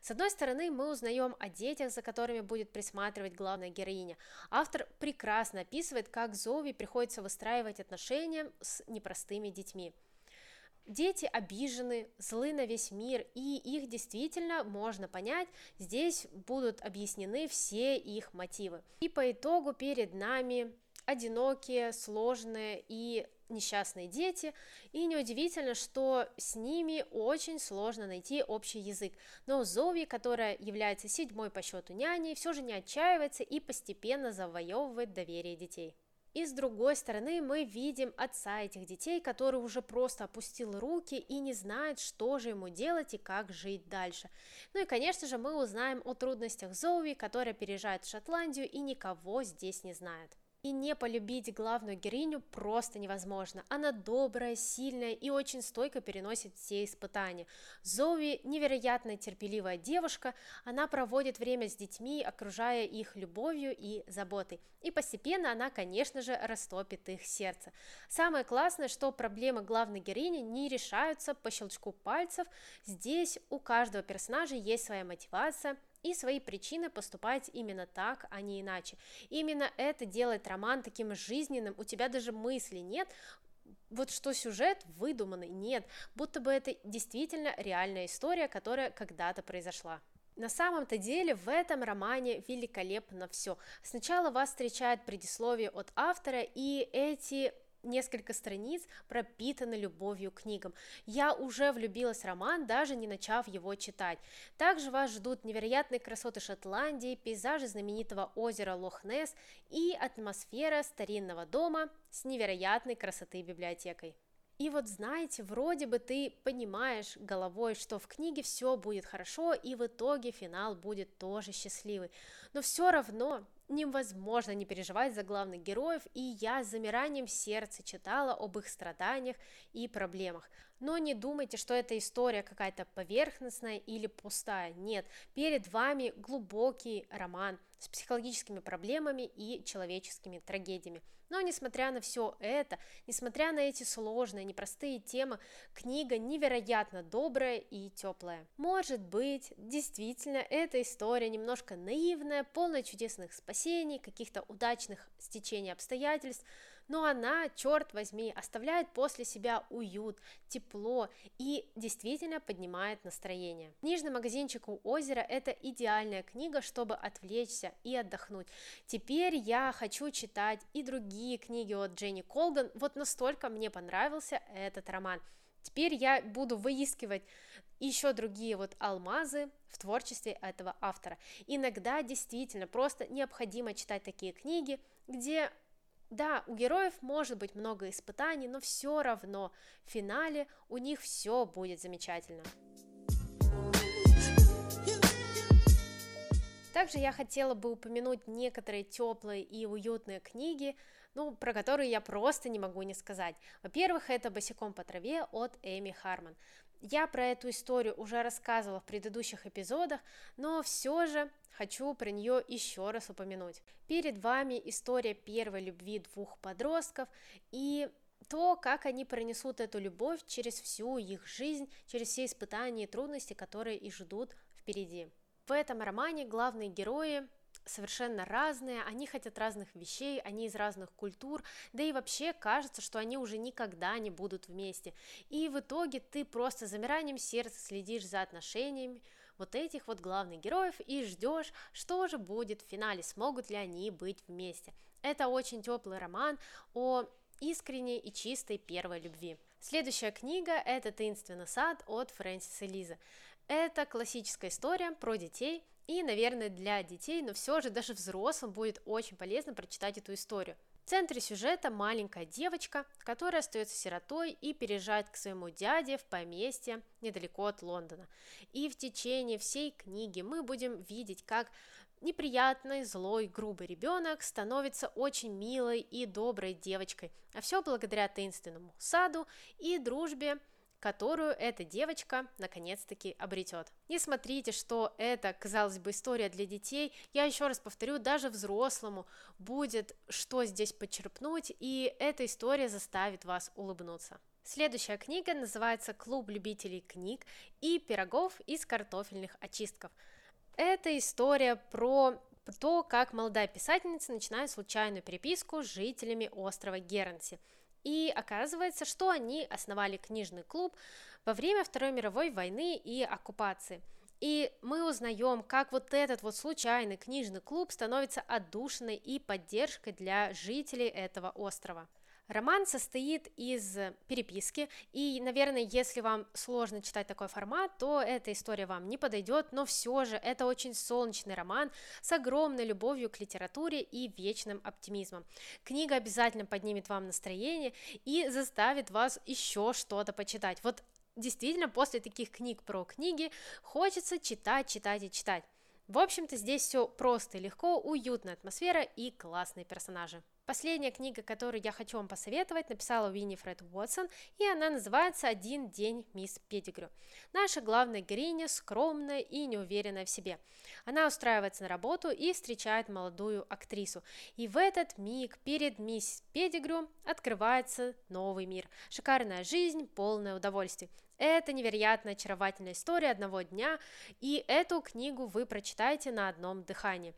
С 0.00 0.10
одной 0.10 0.30
стороны, 0.30 0.70
мы 0.70 0.90
узнаем 0.90 1.34
о 1.38 1.48
детях, 1.48 1.90
за 1.90 2.00
которыми 2.00 2.40
будет 2.40 2.70
присматривать 2.70 3.34
главная 3.34 3.70
героиня. 3.70 4.16
Автор 4.50 4.86
прекрасно 5.00 5.62
описывает, 5.62 6.08
как 6.08 6.34
Зови 6.34 6.72
приходится 6.72 7.22
выстраивать 7.22 7.80
отношения 7.80 8.50
с 8.60 8.82
непростыми 8.86 9.48
детьми. 9.48 9.92
Дети 10.86 11.28
обижены, 11.32 12.08
злы 12.18 12.52
на 12.52 12.64
весь 12.64 12.92
мир, 12.92 13.26
и 13.34 13.56
их 13.56 13.88
действительно 13.88 14.62
можно 14.62 15.08
понять, 15.08 15.48
здесь 15.78 16.28
будут 16.46 16.80
объяснены 16.80 17.48
все 17.48 17.96
их 17.96 18.32
мотивы. 18.32 18.82
И 19.00 19.08
по 19.08 19.30
итогу 19.30 19.72
перед 19.72 20.14
нами 20.14 20.72
одинокие, 21.04 21.92
сложные 21.92 22.84
и 22.88 23.26
несчастные 23.48 24.08
дети, 24.08 24.54
и 24.92 25.06
неудивительно, 25.06 25.74
что 25.74 26.28
с 26.36 26.56
ними 26.56 27.04
очень 27.10 27.58
сложно 27.58 28.06
найти 28.06 28.42
общий 28.42 28.80
язык. 28.80 29.12
Но 29.46 29.64
Зови, 29.64 30.04
которая 30.04 30.56
является 30.58 31.08
седьмой 31.08 31.50
по 31.50 31.62
счету 31.62 31.92
няней, 31.94 32.34
все 32.34 32.52
же 32.52 32.62
не 32.62 32.72
отчаивается 32.72 33.42
и 33.42 33.60
постепенно 33.60 34.32
завоевывает 34.32 35.12
доверие 35.12 35.56
детей. 35.56 35.96
И 36.36 36.44
с 36.44 36.52
другой 36.52 36.96
стороны 36.96 37.40
мы 37.40 37.64
видим 37.64 38.12
отца 38.18 38.60
этих 38.60 38.84
детей, 38.84 39.22
который 39.22 39.58
уже 39.58 39.80
просто 39.80 40.24
опустил 40.24 40.78
руки 40.78 41.14
и 41.14 41.38
не 41.38 41.54
знает, 41.54 41.98
что 41.98 42.38
же 42.38 42.50
ему 42.50 42.68
делать 42.68 43.14
и 43.14 43.16
как 43.16 43.50
жить 43.50 43.88
дальше. 43.88 44.28
Ну 44.74 44.82
и, 44.82 44.84
конечно 44.84 45.26
же, 45.26 45.38
мы 45.38 45.56
узнаем 45.56 46.02
о 46.04 46.12
трудностях 46.12 46.74
Зоуи, 46.74 47.14
которая 47.14 47.54
переезжает 47.54 48.04
в 48.04 48.10
Шотландию 48.10 48.68
и 48.68 48.80
никого 48.80 49.44
здесь 49.44 49.82
не 49.82 49.94
знает. 49.94 50.36
И 50.66 50.72
не 50.72 50.96
полюбить 50.96 51.54
главную 51.54 51.96
героиню 51.96 52.40
просто 52.40 52.98
невозможно. 52.98 53.64
Она 53.68 53.92
добрая, 53.92 54.56
сильная 54.56 55.12
и 55.12 55.30
очень 55.30 55.62
стойко 55.62 56.00
переносит 56.00 56.56
все 56.56 56.82
испытания. 56.82 57.46
Зови 57.84 58.40
невероятно 58.42 59.16
терпеливая 59.16 59.76
девушка, 59.76 60.34
она 60.64 60.88
проводит 60.88 61.38
время 61.38 61.68
с 61.68 61.76
детьми, 61.76 62.20
окружая 62.20 62.84
их 62.84 63.14
любовью 63.14 63.76
и 63.78 64.02
заботой. 64.08 64.60
И 64.82 64.90
постепенно 64.90 65.52
она, 65.52 65.70
конечно 65.70 66.20
же, 66.20 66.36
растопит 66.42 67.08
их 67.08 67.24
сердце. 67.24 67.72
Самое 68.08 68.42
классное, 68.42 68.88
что 68.88 69.12
проблемы 69.12 69.62
главной 69.62 70.00
героини 70.00 70.38
не 70.38 70.68
решаются 70.68 71.34
по 71.34 71.48
щелчку 71.48 71.92
пальцев. 71.92 72.48
Здесь 72.84 73.38
у 73.50 73.60
каждого 73.60 74.02
персонажа 74.02 74.56
есть 74.56 74.84
своя 74.86 75.04
мотивация, 75.04 75.76
и 76.10 76.14
свои 76.14 76.40
причины 76.40 76.90
поступать 76.90 77.50
именно 77.52 77.86
так, 77.86 78.26
а 78.30 78.40
не 78.40 78.60
иначе. 78.60 78.96
Именно 79.30 79.70
это 79.76 80.06
делает 80.06 80.46
роман 80.46 80.82
таким 80.82 81.14
жизненным, 81.14 81.74
у 81.78 81.84
тебя 81.84 82.08
даже 82.08 82.32
мысли 82.32 82.78
нет, 82.78 83.08
вот 83.90 84.10
что 84.10 84.32
сюжет 84.32 84.84
выдуманный, 84.96 85.48
нет, 85.48 85.86
будто 86.14 86.40
бы 86.40 86.50
это 86.50 86.76
действительно 86.84 87.54
реальная 87.56 88.06
история, 88.06 88.48
которая 88.48 88.90
когда-то 88.90 89.42
произошла. 89.42 90.00
На 90.36 90.50
самом-то 90.50 90.98
деле 90.98 91.34
в 91.34 91.48
этом 91.48 91.82
романе 91.82 92.44
великолепно 92.46 93.26
все. 93.28 93.56
Сначала 93.82 94.30
вас 94.30 94.50
встречает 94.50 95.04
предисловие 95.06 95.70
от 95.70 95.90
автора, 95.96 96.42
и 96.42 96.88
эти 96.92 97.54
несколько 97.86 98.32
страниц 98.32 98.82
пропитаны 99.08 99.74
любовью 99.74 100.30
к 100.30 100.42
книгам. 100.42 100.74
Я 101.06 101.32
уже 101.32 101.72
влюбилась 101.72 102.20
в 102.20 102.24
роман, 102.24 102.66
даже 102.66 102.96
не 102.96 103.06
начав 103.06 103.48
его 103.48 103.74
читать. 103.74 104.18
Также 104.58 104.90
вас 104.90 105.12
ждут 105.12 105.44
невероятные 105.44 106.00
красоты 106.00 106.40
Шотландии, 106.40 107.18
пейзажи 107.22 107.68
знаменитого 107.68 108.32
озера 108.34 108.74
Лохнес 108.74 109.34
и 109.70 109.96
атмосфера 109.98 110.82
старинного 110.82 111.46
дома 111.46 111.88
с 112.10 112.24
невероятной 112.24 112.96
красоты 112.96 113.42
библиотекой. 113.42 114.14
И 114.58 114.70
вот 114.70 114.88
знаете, 114.88 115.42
вроде 115.42 115.86
бы 115.86 115.98
ты 115.98 116.32
понимаешь 116.42 117.18
головой, 117.18 117.74
что 117.74 117.98
в 117.98 118.06
книге 118.06 118.42
все 118.42 118.76
будет 118.76 119.04
хорошо, 119.04 119.52
и 119.52 119.74
в 119.74 119.84
итоге 119.84 120.30
финал 120.30 120.74
будет 120.74 121.18
тоже 121.18 121.52
счастливый. 121.52 122.10
Но 122.54 122.62
все 122.62 122.90
равно 122.90 123.44
невозможно 123.68 124.52
не 124.52 124.64
переживать 124.64 125.14
за 125.14 125.22
главных 125.22 125.62
героев, 125.62 126.02
и 126.14 126.20
я 126.40 126.62
с 126.62 126.68
замиранием 126.68 127.26
сердца 127.26 127.82
читала 127.82 128.32
об 128.32 128.58
их 128.58 128.68
страданиях 128.68 129.36
и 129.72 129.88
проблемах. 129.88 130.48
Но 130.80 130.98
не 130.98 131.14
думайте, 131.14 131.56
что 131.56 131.74
эта 131.74 131.96
история 131.96 132.42
какая-то 132.42 132.84
поверхностная 132.94 133.78
или 133.78 134.06
пустая. 134.06 134.72
Нет, 134.74 135.06
перед 135.34 135.66
вами 135.72 136.12
глубокий 136.16 137.06
роман 137.10 137.58
с 137.78 137.88
психологическими 137.88 138.60
проблемами 138.60 139.30
и 139.36 139.62
человеческими 139.64 140.38
трагедиями. 140.40 141.02
Но 141.28 141.40
несмотря 141.40 141.90
на 141.90 142.00
все 142.00 142.36
это, 142.40 142.78
несмотря 143.06 143.52
на 143.52 143.60
эти 143.60 143.82
сложные, 143.82 144.44
непростые 144.44 145.00
темы, 145.00 145.38
книга 145.74 146.18
невероятно 146.18 147.02
добрая 147.02 147.58
и 147.58 147.90
теплая. 147.90 148.46
Может 148.56 149.00
быть, 149.00 149.52
действительно, 149.56 150.38
эта 150.38 150.80
история 150.82 151.28
немножко 151.28 151.76
наивная, 151.76 152.44
полная 152.44 152.82
чудесных 152.82 153.32
спасений, 153.32 153.98
каких-то 153.98 154.42
удачных 154.48 155.08
стечений 155.18 155.72
обстоятельств, 155.72 156.44
но 156.88 157.04
она, 157.04 157.48
черт 157.50 157.92
возьми, 157.92 158.32
оставляет 158.36 158.88
после 158.90 159.24
себя 159.24 159.64
уют, 159.70 160.18
тепло 160.48 161.08
и 161.38 161.68
действительно 161.76 162.40
поднимает 162.40 163.04
настроение. 163.04 163.72
Книжный 163.80 164.10
магазинчик 164.10 164.68
у 164.68 164.80
озера– 164.84 165.20
это 165.28 165.50
идеальная 165.50 166.22
книга, 166.22 166.62
чтобы 166.62 166.94
отвлечься 166.94 167.72
и 167.84 167.96
отдохнуть. 167.96 168.46
Теперь 168.86 169.36
я 169.36 169.72
хочу 169.72 170.10
читать 170.10 170.60
и 170.72 170.82
другие 170.82 171.38
книги 171.38 171.74
от 171.74 171.94
Дженни 171.94 172.22
Колган, 172.22 172.70
вот 172.74 172.96
настолько 172.96 173.48
мне 173.48 173.70
понравился 173.70 174.42
этот 174.54 174.88
роман. 174.90 175.20
Теперь 175.62 175.94
я 175.94 176.22
буду 176.22 176.56
выискивать 176.56 177.22
еще 177.80 178.12
другие 178.12 178.56
вот 178.56 178.76
алмазы 178.78 179.50
в 179.68 179.78
творчестве 179.78 180.38
этого 180.40 180.76
автора. 180.80 181.18
Иногда 181.46 182.02
действительно 182.02 182.66
просто 182.66 183.06
необходимо 183.08 183.74
читать 183.74 184.02
такие 184.04 184.32
книги, 184.32 184.80
где 185.08 185.50
да, 186.10 186.44
у 186.46 186.54
героев 186.54 186.94
может 187.00 187.38
быть 187.38 187.54
много 187.54 187.88
испытаний, 187.90 188.48
но 188.48 188.60
все 188.60 189.02
равно 189.02 189.52
в 189.84 189.90
финале 189.90 190.46
у 190.68 190.78
них 190.78 191.00
все 191.00 191.46
будет 191.46 191.80
замечательно. 191.80 192.42
Также 196.72 196.98
я 196.98 197.10
хотела 197.10 197.54
бы 197.54 197.72
упомянуть 197.72 198.28
некоторые 198.28 198.84
теплые 198.84 199.42
и 199.42 199.64
уютные 199.64 200.20
книги, 200.20 200.76
ну, 201.14 201.34
про 201.34 201.54
которые 201.54 201.90
я 201.90 202.02
просто 202.02 202.50
не 202.50 202.58
могу 202.58 202.82
не 202.82 202.92
сказать. 202.92 203.34
Во-первых, 203.62 204.10
это 204.10 204.30
«Босиком 204.30 204.74
по 204.74 204.84
траве» 204.84 205.24
от 205.32 205.58
Эми 205.62 205.92
Харман. 205.92 206.36
Я 206.80 207.06
про 207.06 207.26
эту 207.26 207.50
историю 207.50 207.94
уже 207.96 208.22
рассказывала 208.22 208.80
в 208.80 208.84
предыдущих 208.84 209.46
эпизодах, 209.46 210.00
но 210.36 210.62
все 210.62 211.06
же 211.06 211.30
хочу 211.50 211.94
про 211.94 212.10
нее 212.10 212.42
еще 212.46 212.90
раз 212.90 213.08
упомянуть. 213.08 213.62
Перед 213.86 214.18
вами 214.18 214.60
история 214.64 215.14
первой 215.14 215.62
любви 215.62 216.00
двух 216.00 216.38
подростков 216.38 217.08
и 217.50 217.88
то, 218.28 218.56
как 218.56 218.86
они 218.86 219.04
пронесут 219.04 219.60
эту 219.60 219.78
любовь 219.78 220.20
через 220.26 220.60
всю 220.60 220.98
их 220.98 221.26
жизнь, 221.26 221.70
через 221.86 222.08
все 222.08 222.24
испытания 222.24 222.84
и 222.84 222.88
трудности, 222.88 223.34
которые 223.34 223.78
их 223.78 223.94
ждут 223.94 224.34
впереди. 224.56 225.08
В 225.46 225.52
этом 225.52 225.80
романе 225.80 226.24
главные 226.24 226.68
герои 226.68 227.26
совершенно 227.66 228.24
разные, 228.24 228.82
они 228.82 229.06
хотят 229.06 229.38
разных 229.38 229.74
вещей, 229.74 230.20
они 230.20 230.46
из 230.46 230.54
разных 230.54 230.92
культур, 230.92 231.42
да 231.72 231.82
и 231.82 231.92
вообще 231.92 232.32
кажется, 232.32 232.80
что 232.80 232.98
они 232.98 233.18
уже 233.18 233.38
никогда 233.38 233.98
не 233.98 234.10
будут 234.10 234.48
вместе. 234.48 234.94
И 235.28 235.48
в 235.48 235.58
итоге 235.60 236.00
ты 236.00 236.24
просто 236.24 236.66
замиранием 236.66 237.18
сердца 237.18 237.60
следишь 237.60 238.06
за 238.06 238.22
отношениями 238.22 239.02
вот 239.38 239.54
этих 239.54 239.86
вот 239.86 240.00
главных 240.00 240.40
героев 240.40 240.74
и 240.86 241.04
ждешь, 241.04 241.52
что 241.72 242.06
же 242.08 242.18
будет 242.18 242.62
в 242.62 242.68
финале, 242.68 243.02
смогут 243.02 243.50
ли 243.50 243.56
они 243.56 243.90
быть 243.90 244.22
вместе. 244.26 244.72
Это 245.02 245.28
очень 245.28 245.62
теплый 245.62 245.98
роман 245.98 246.38
о 246.74 247.04
искренней 247.40 247.98
и 247.98 248.12
чистой 248.12 248.58
первой 248.58 249.00
любви. 249.00 249.36
Следующая 249.60 250.10
книга– 250.10 250.52
это 250.64 250.90
«Таинственный 250.92 251.46
сад» 251.46 251.82
от 251.86 252.10
Фрэнсиса 252.12 252.66
Лиза. 252.66 252.98
Это 253.48 253.86
классическая 253.86 254.48
история 254.48 254.92
про 254.92 255.16
детей, 255.16 255.62
и, 255.86 256.02
наверное, 256.02 256.48
для 256.48 256.82
детей, 256.82 257.22
но 257.22 257.32
все 257.32 257.60
же 257.60 257.70
даже 257.70 257.94
взрослым 257.94 258.52
будет 258.52 258.82
очень 258.84 259.16
полезно 259.16 259.54
прочитать 259.54 259.98
эту 259.98 260.14
историю. 260.14 260.56
В 260.84 260.88
центре 260.88 261.20
сюжета 261.20 261.70
маленькая 261.70 262.24
девочка, 262.24 262.86
которая 262.98 263.40
остается 263.40 263.76
сиротой 263.76 264.30
и 264.40 264.54
переезжает 264.54 265.10
к 265.10 265.16
своему 265.16 265.50
дяде 265.50 265.98
в 265.98 266.04
поместье 266.04 266.82
недалеко 267.00 267.46
от 267.46 267.62
Лондона. 267.62 268.06
И 268.52 268.68
в 268.68 268.76
течение 268.76 269.38
всей 269.38 269.72
книги 269.72 270.20
мы 270.22 270.42
будем 270.42 270.82
видеть, 270.82 271.24
как 271.24 271.50
неприятный, 272.00 272.84
злой, 272.84 273.26
грубый 273.26 273.66
ребенок 273.66 274.22
становится 274.22 274.88
очень 274.88 275.32
милой 275.32 275.80
и 275.80 276.06
доброй 276.06 276.54
девочкой, 276.54 277.10
а 277.34 277.40
все 277.40 277.62
благодаря 277.62 278.08
таинственному 278.08 278.72
саду 278.78 279.26
и 279.58 279.78
дружбе 279.78 280.38
которую 280.86 281.30
эта 281.30 281.64
девочка 281.64 282.28
наконец-таки 282.38 283.16
обретет. 283.18 283.72
Не 283.88 283.98
смотрите, 283.98 284.52
что 284.52 284.94
это, 284.98 285.32
казалось 285.32 285.80
бы, 285.80 285.90
история 285.90 286.28
для 286.28 286.46
детей. 286.46 286.92
Я 287.12 287.24
еще 287.24 287.48
раз 287.48 287.58
повторю, 287.58 287.98
даже 287.98 288.28
взрослому 288.28 289.04
будет 289.40 289.96
что 290.08 290.44
здесь 290.44 290.72
почерпнуть, 290.72 291.50
и 291.58 291.92
эта 291.98 292.24
история 292.24 292.68
заставит 292.68 293.24
вас 293.24 293.50
улыбнуться. 293.56 294.20
Следующая 294.44 294.96
книга 294.96 295.34
называется 295.34 295.92
«Клуб 295.92 296.28
любителей 296.28 296.82
книг 296.82 297.26
и 297.60 297.80
пирогов 297.80 298.40
из 298.46 298.64
картофельных 298.64 299.36
очистков». 299.40 299.90
Это 300.56 300.96
история 300.96 301.56
про 301.56 302.14
то, 302.60 302.84
как 302.84 303.12
молодая 303.12 303.48
писательница 303.48 304.12
начинает 304.12 304.52
случайную 304.52 305.02
переписку 305.02 305.64
с 305.64 305.66
жителями 305.66 306.30
острова 306.32 306.78
Гернси– 306.78 307.40
и 307.86 308.10
оказывается, 308.10 308.84
что 308.84 309.10
они 309.10 309.46
основали 309.48 309.96
книжный 309.96 310.42
клуб 310.42 310.76
во 311.24 311.34
время 311.34 311.62
Второй 311.62 311.92
мировой 311.92 312.30
войны 312.30 312.76
и 312.76 313.04
оккупации. 313.04 313.80
И 314.20 314.50
мы 314.60 314.88
узнаем, 314.88 315.44
как 315.44 315.70
вот 315.70 315.94
этот 315.94 316.24
вот 316.24 316.34
случайный 316.34 316.96
книжный 316.96 317.40
клуб 317.40 317.70
становится 317.70 318.22
отдушиной 318.22 318.96
и 318.96 319.20
поддержкой 319.20 319.92
для 319.92 320.32
жителей 320.34 320.88
этого 320.88 321.30
острова. 321.30 321.86
Роман 322.28 322.66
состоит 322.66 323.30
из 323.36 323.78
переписки, 324.08 324.68
и, 324.92 325.20
наверное, 325.20 325.62
если 325.62 326.00
вам 326.00 326.26
сложно 326.34 326.82
читать 326.82 327.06
такой 327.06 327.28
формат, 327.28 327.78
то 327.78 328.00
эта 328.00 328.32
история 328.32 328.66
вам 328.66 328.88
не 328.88 328.98
подойдет, 328.98 329.52
но 329.52 329.64
все 329.64 330.04
же 330.04 330.16
это 330.16 330.44
очень 330.46 330.74
солнечный 330.74 331.34
роман 331.34 331.70
с 332.02 332.10
огромной 332.10 332.64
любовью 332.64 333.10
к 333.10 333.20
литературе 333.20 333.80
и 333.80 334.08
вечным 334.08 334.60
оптимизмом. 334.64 335.24
Книга 335.62 335.94
обязательно 335.94 336.46
поднимет 336.46 336.88
вам 336.88 337.06
настроение 337.06 337.72
и 338.04 338.28
заставит 338.28 338.90
вас 338.90 339.20
еще 339.24 339.72
что-то 339.72 340.12
почитать. 340.12 340.58
Вот 340.64 340.82
действительно, 341.14 341.68
после 341.68 342.00
таких 342.00 342.30
книг 342.30 342.62
про 342.64 342.84
книги 342.84 343.30
хочется 343.62 344.18
читать, 344.18 344.68
читать 344.68 345.04
и 345.04 345.10
читать. 345.10 345.44
В 345.86 345.98
общем-то, 345.98 346.36
здесь 346.36 346.62
все 346.62 346.88
просто 346.88 347.38
легко, 347.38 347.78
уютная 347.78 348.34
атмосфера 348.34 348.82
и 348.82 349.12
классные 349.12 349.64
персонажи. 349.64 350.24
Последняя 350.46 350.92
книга, 350.92 351.22
которую 351.22 351.60
я 351.60 351.72
хочу 351.72 351.96
вам 351.96 352.06
посоветовать, 352.06 352.70
написала 352.70 353.10
Уиннифред 353.10 353.62
Уотсон, 353.62 354.08
и 354.38 354.46
она 354.46 354.70
называется 354.70 355.26
«Один 355.26 355.70
день 355.70 356.06
мисс 356.14 356.38
Петтигрю». 356.48 356.88
Наша 357.32 357.60
главная 357.60 358.00
героиня 358.00 358.46
скромная 358.46 359.18
и 359.18 359.44
неуверенная 359.46 360.04
в 360.04 360.08
себе. 360.08 360.38
Она 360.84 361.08
устраивается 361.08 361.64
на 361.64 361.68
работу 361.68 362.10
и 362.10 362.32
встречает 362.32 362.88
молодую 362.88 363.44
актрису. 363.52 364.04
И 364.36 364.46
в 364.46 364.56
этот 364.56 364.96
миг 364.98 365.36
перед 365.38 365.80
мисс 365.80 366.22
Петтигрю 366.32 366.88
открывается 367.04 367.96
новый 368.08 368.46
мир. 368.46 368.68
Шикарная 368.88 369.42
жизнь, 369.42 369.88
полное 369.88 370.36
удовольствие. 370.36 370.92
Это 371.18 371.52
невероятно 371.52 372.12
очаровательная 372.12 372.74
история 372.74 373.10
одного 373.10 373.42
дня, 373.42 373.80
и 374.20 374.44
эту 374.46 374.80
книгу 374.80 375.26
вы 375.26 375.44
прочитаете 375.44 376.12
на 376.12 376.28
одном 376.28 376.62
дыхании. 376.62 377.16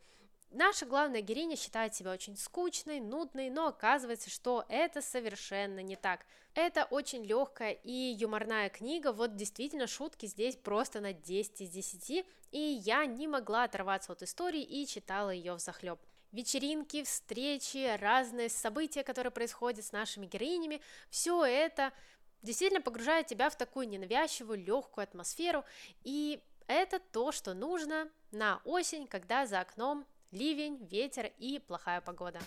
Наша 0.51 0.87
главная 0.87 1.21
героиня 1.21 1.55
считает 1.55 1.93
себя 1.93 2.11
очень 2.11 2.35
скучной, 2.35 2.99
нудной, 2.99 3.51
но 3.51 3.67
оказывается, 3.67 4.31
что 4.31 4.65
это 4.67 4.99
совершенно 4.99 5.81
не 5.81 5.95
так. 5.95 6.25
Это 6.55 6.85
очень 6.85 7.23
легкая 7.23 7.73
и 7.73 8.15
юморная 8.19 8.69
книга, 8.69 9.13
вот 9.13 9.35
действительно 9.35 9.85
шутки 9.85 10.25
здесь 10.25 10.55
просто 10.55 11.01
на 11.01 11.13
10 11.13 11.61
из 11.61 11.69
10, 11.69 12.25
и 12.51 12.59
я 12.59 13.05
не 13.05 13.27
могла 13.27 13.65
оторваться 13.65 14.11
от 14.11 14.23
истории 14.23 14.63
и 14.63 14.87
читала 14.87 15.29
ее 15.29 15.53
в 15.53 15.59
захлеб. 15.59 15.99
Вечеринки, 16.31 17.03
встречи, 17.03 17.95
разные 17.97 18.49
события, 18.49 19.03
которые 19.03 19.31
происходят 19.31 19.85
с 19.85 19.91
нашими 19.91 20.25
героинями, 20.25 20.81
все 21.11 21.45
это 21.45 21.93
действительно 22.41 22.81
погружает 22.81 23.27
тебя 23.27 23.51
в 23.51 23.55
такую 23.55 23.87
ненавязчивую, 23.87 24.63
легкую 24.63 25.03
атмосферу, 25.03 25.63
и 26.03 26.41
это 26.65 26.99
то, 26.99 27.31
что 27.31 27.53
нужно 27.53 28.09
на 28.31 28.61
осень, 28.63 29.05
когда 29.05 29.45
за 29.45 29.59
окном 29.59 30.07
ливень, 30.31 30.85
ветер 30.89 31.31
и 31.37 31.59
плохая 31.59 32.01
погода. 32.01 32.39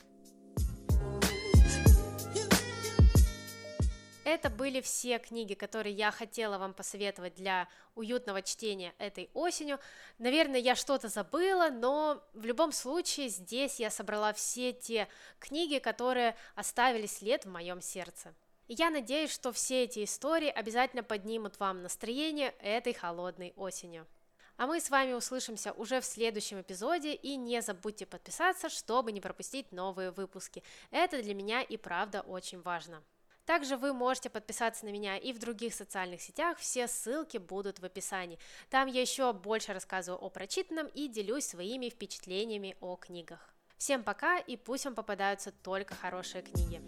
Это 4.25 4.51
были 4.51 4.81
все 4.81 5.19
книги, 5.19 5.55
которые 5.55 5.95
я 5.95 6.13
хотела 6.13 6.57
вам 6.57 6.75
посоветовать 6.75 7.35
для 7.35 7.69
уютного 7.97 8.41
чтения 8.41 8.95
этой 8.99 9.31
осенью. 9.35 9.81
Наверное, 10.19 10.61
я 10.61 10.77
что-то 10.77 11.09
забыла, 11.09 11.71
но 11.71 12.23
в 12.33 12.47
любом 12.47 12.71
случае 12.71 13.29
здесь 13.29 13.81
я 13.81 13.91
собрала 13.91 14.33
все 14.33 14.73
те 14.73 15.09
книги, 15.41 15.79
которые 15.79 16.37
оставили 16.55 17.07
след 17.07 17.45
в 17.45 17.51
моем 17.51 17.81
сердце. 17.81 18.33
И 18.69 18.75
я 18.75 18.91
надеюсь, 18.91 19.33
что 19.33 19.53
все 19.53 19.85
эти 19.85 20.05
истории 20.05 20.49
обязательно 20.49 21.03
поднимут 21.03 21.59
вам 21.59 21.83
настроение 21.83 22.55
этой 22.61 22.95
холодной 22.95 23.53
осенью. 23.57 24.07
А 24.57 24.67
мы 24.67 24.81
с 24.81 24.91
вами 24.91 25.13
услышимся 25.13 25.73
уже 25.73 26.01
в 26.01 26.05
следующем 26.05 26.61
эпизоде, 26.61 27.15
и 27.15 27.37
не 27.37 27.63
забудьте 27.63 28.07
подписаться, 28.07 28.69
чтобы 28.69 29.13
не 29.13 29.21
пропустить 29.21 29.73
новые 29.73 30.11
выпуски. 30.11 30.63
Это 30.91 31.23
для 31.23 31.35
меня 31.35 31.63
и 31.63 31.77
правда 31.77 32.21
очень 32.21 32.61
важно. 32.63 33.03
Также 33.45 33.77
вы 33.77 33.93
можете 33.93 34.31
подписаться 34.31 34.85
на 34.85 34.91
меня 34.91 35.17
и 35.17 35.33
в 35.33 35.39
других 35.39 35.75
социальных 35.75 36.23
сетях, 36.23 36.59
все 36.59 36.87
ссылки 36.87 37.39
будут 37.39 37.81
в 37.81 37.85
описании. 37.85 38.39
Там 38.71 38.87
я 38.87 39.01
еще 39.01 39.33
больше 39.33 39.73
рассказываю 39.73 40.21
о 40.21 40.31
прочитанном 40.31 40.87
и 40.87 41.09
делюсь 41.09 41.47
своими 41.47 41.89
впечатлениями 41.89 42.77
о 42.81 42.97
книгах. 42.97 43.53
Всем 43.79 44.05
пока 44.05 44.39
и 44.39 44.57
пусть 44.57 44.85
вам 44.85 44.95
попадаются 44.95 45.51
только 45.51 45.97
хорошие 45.97 46.43
книги. 46.43 46.81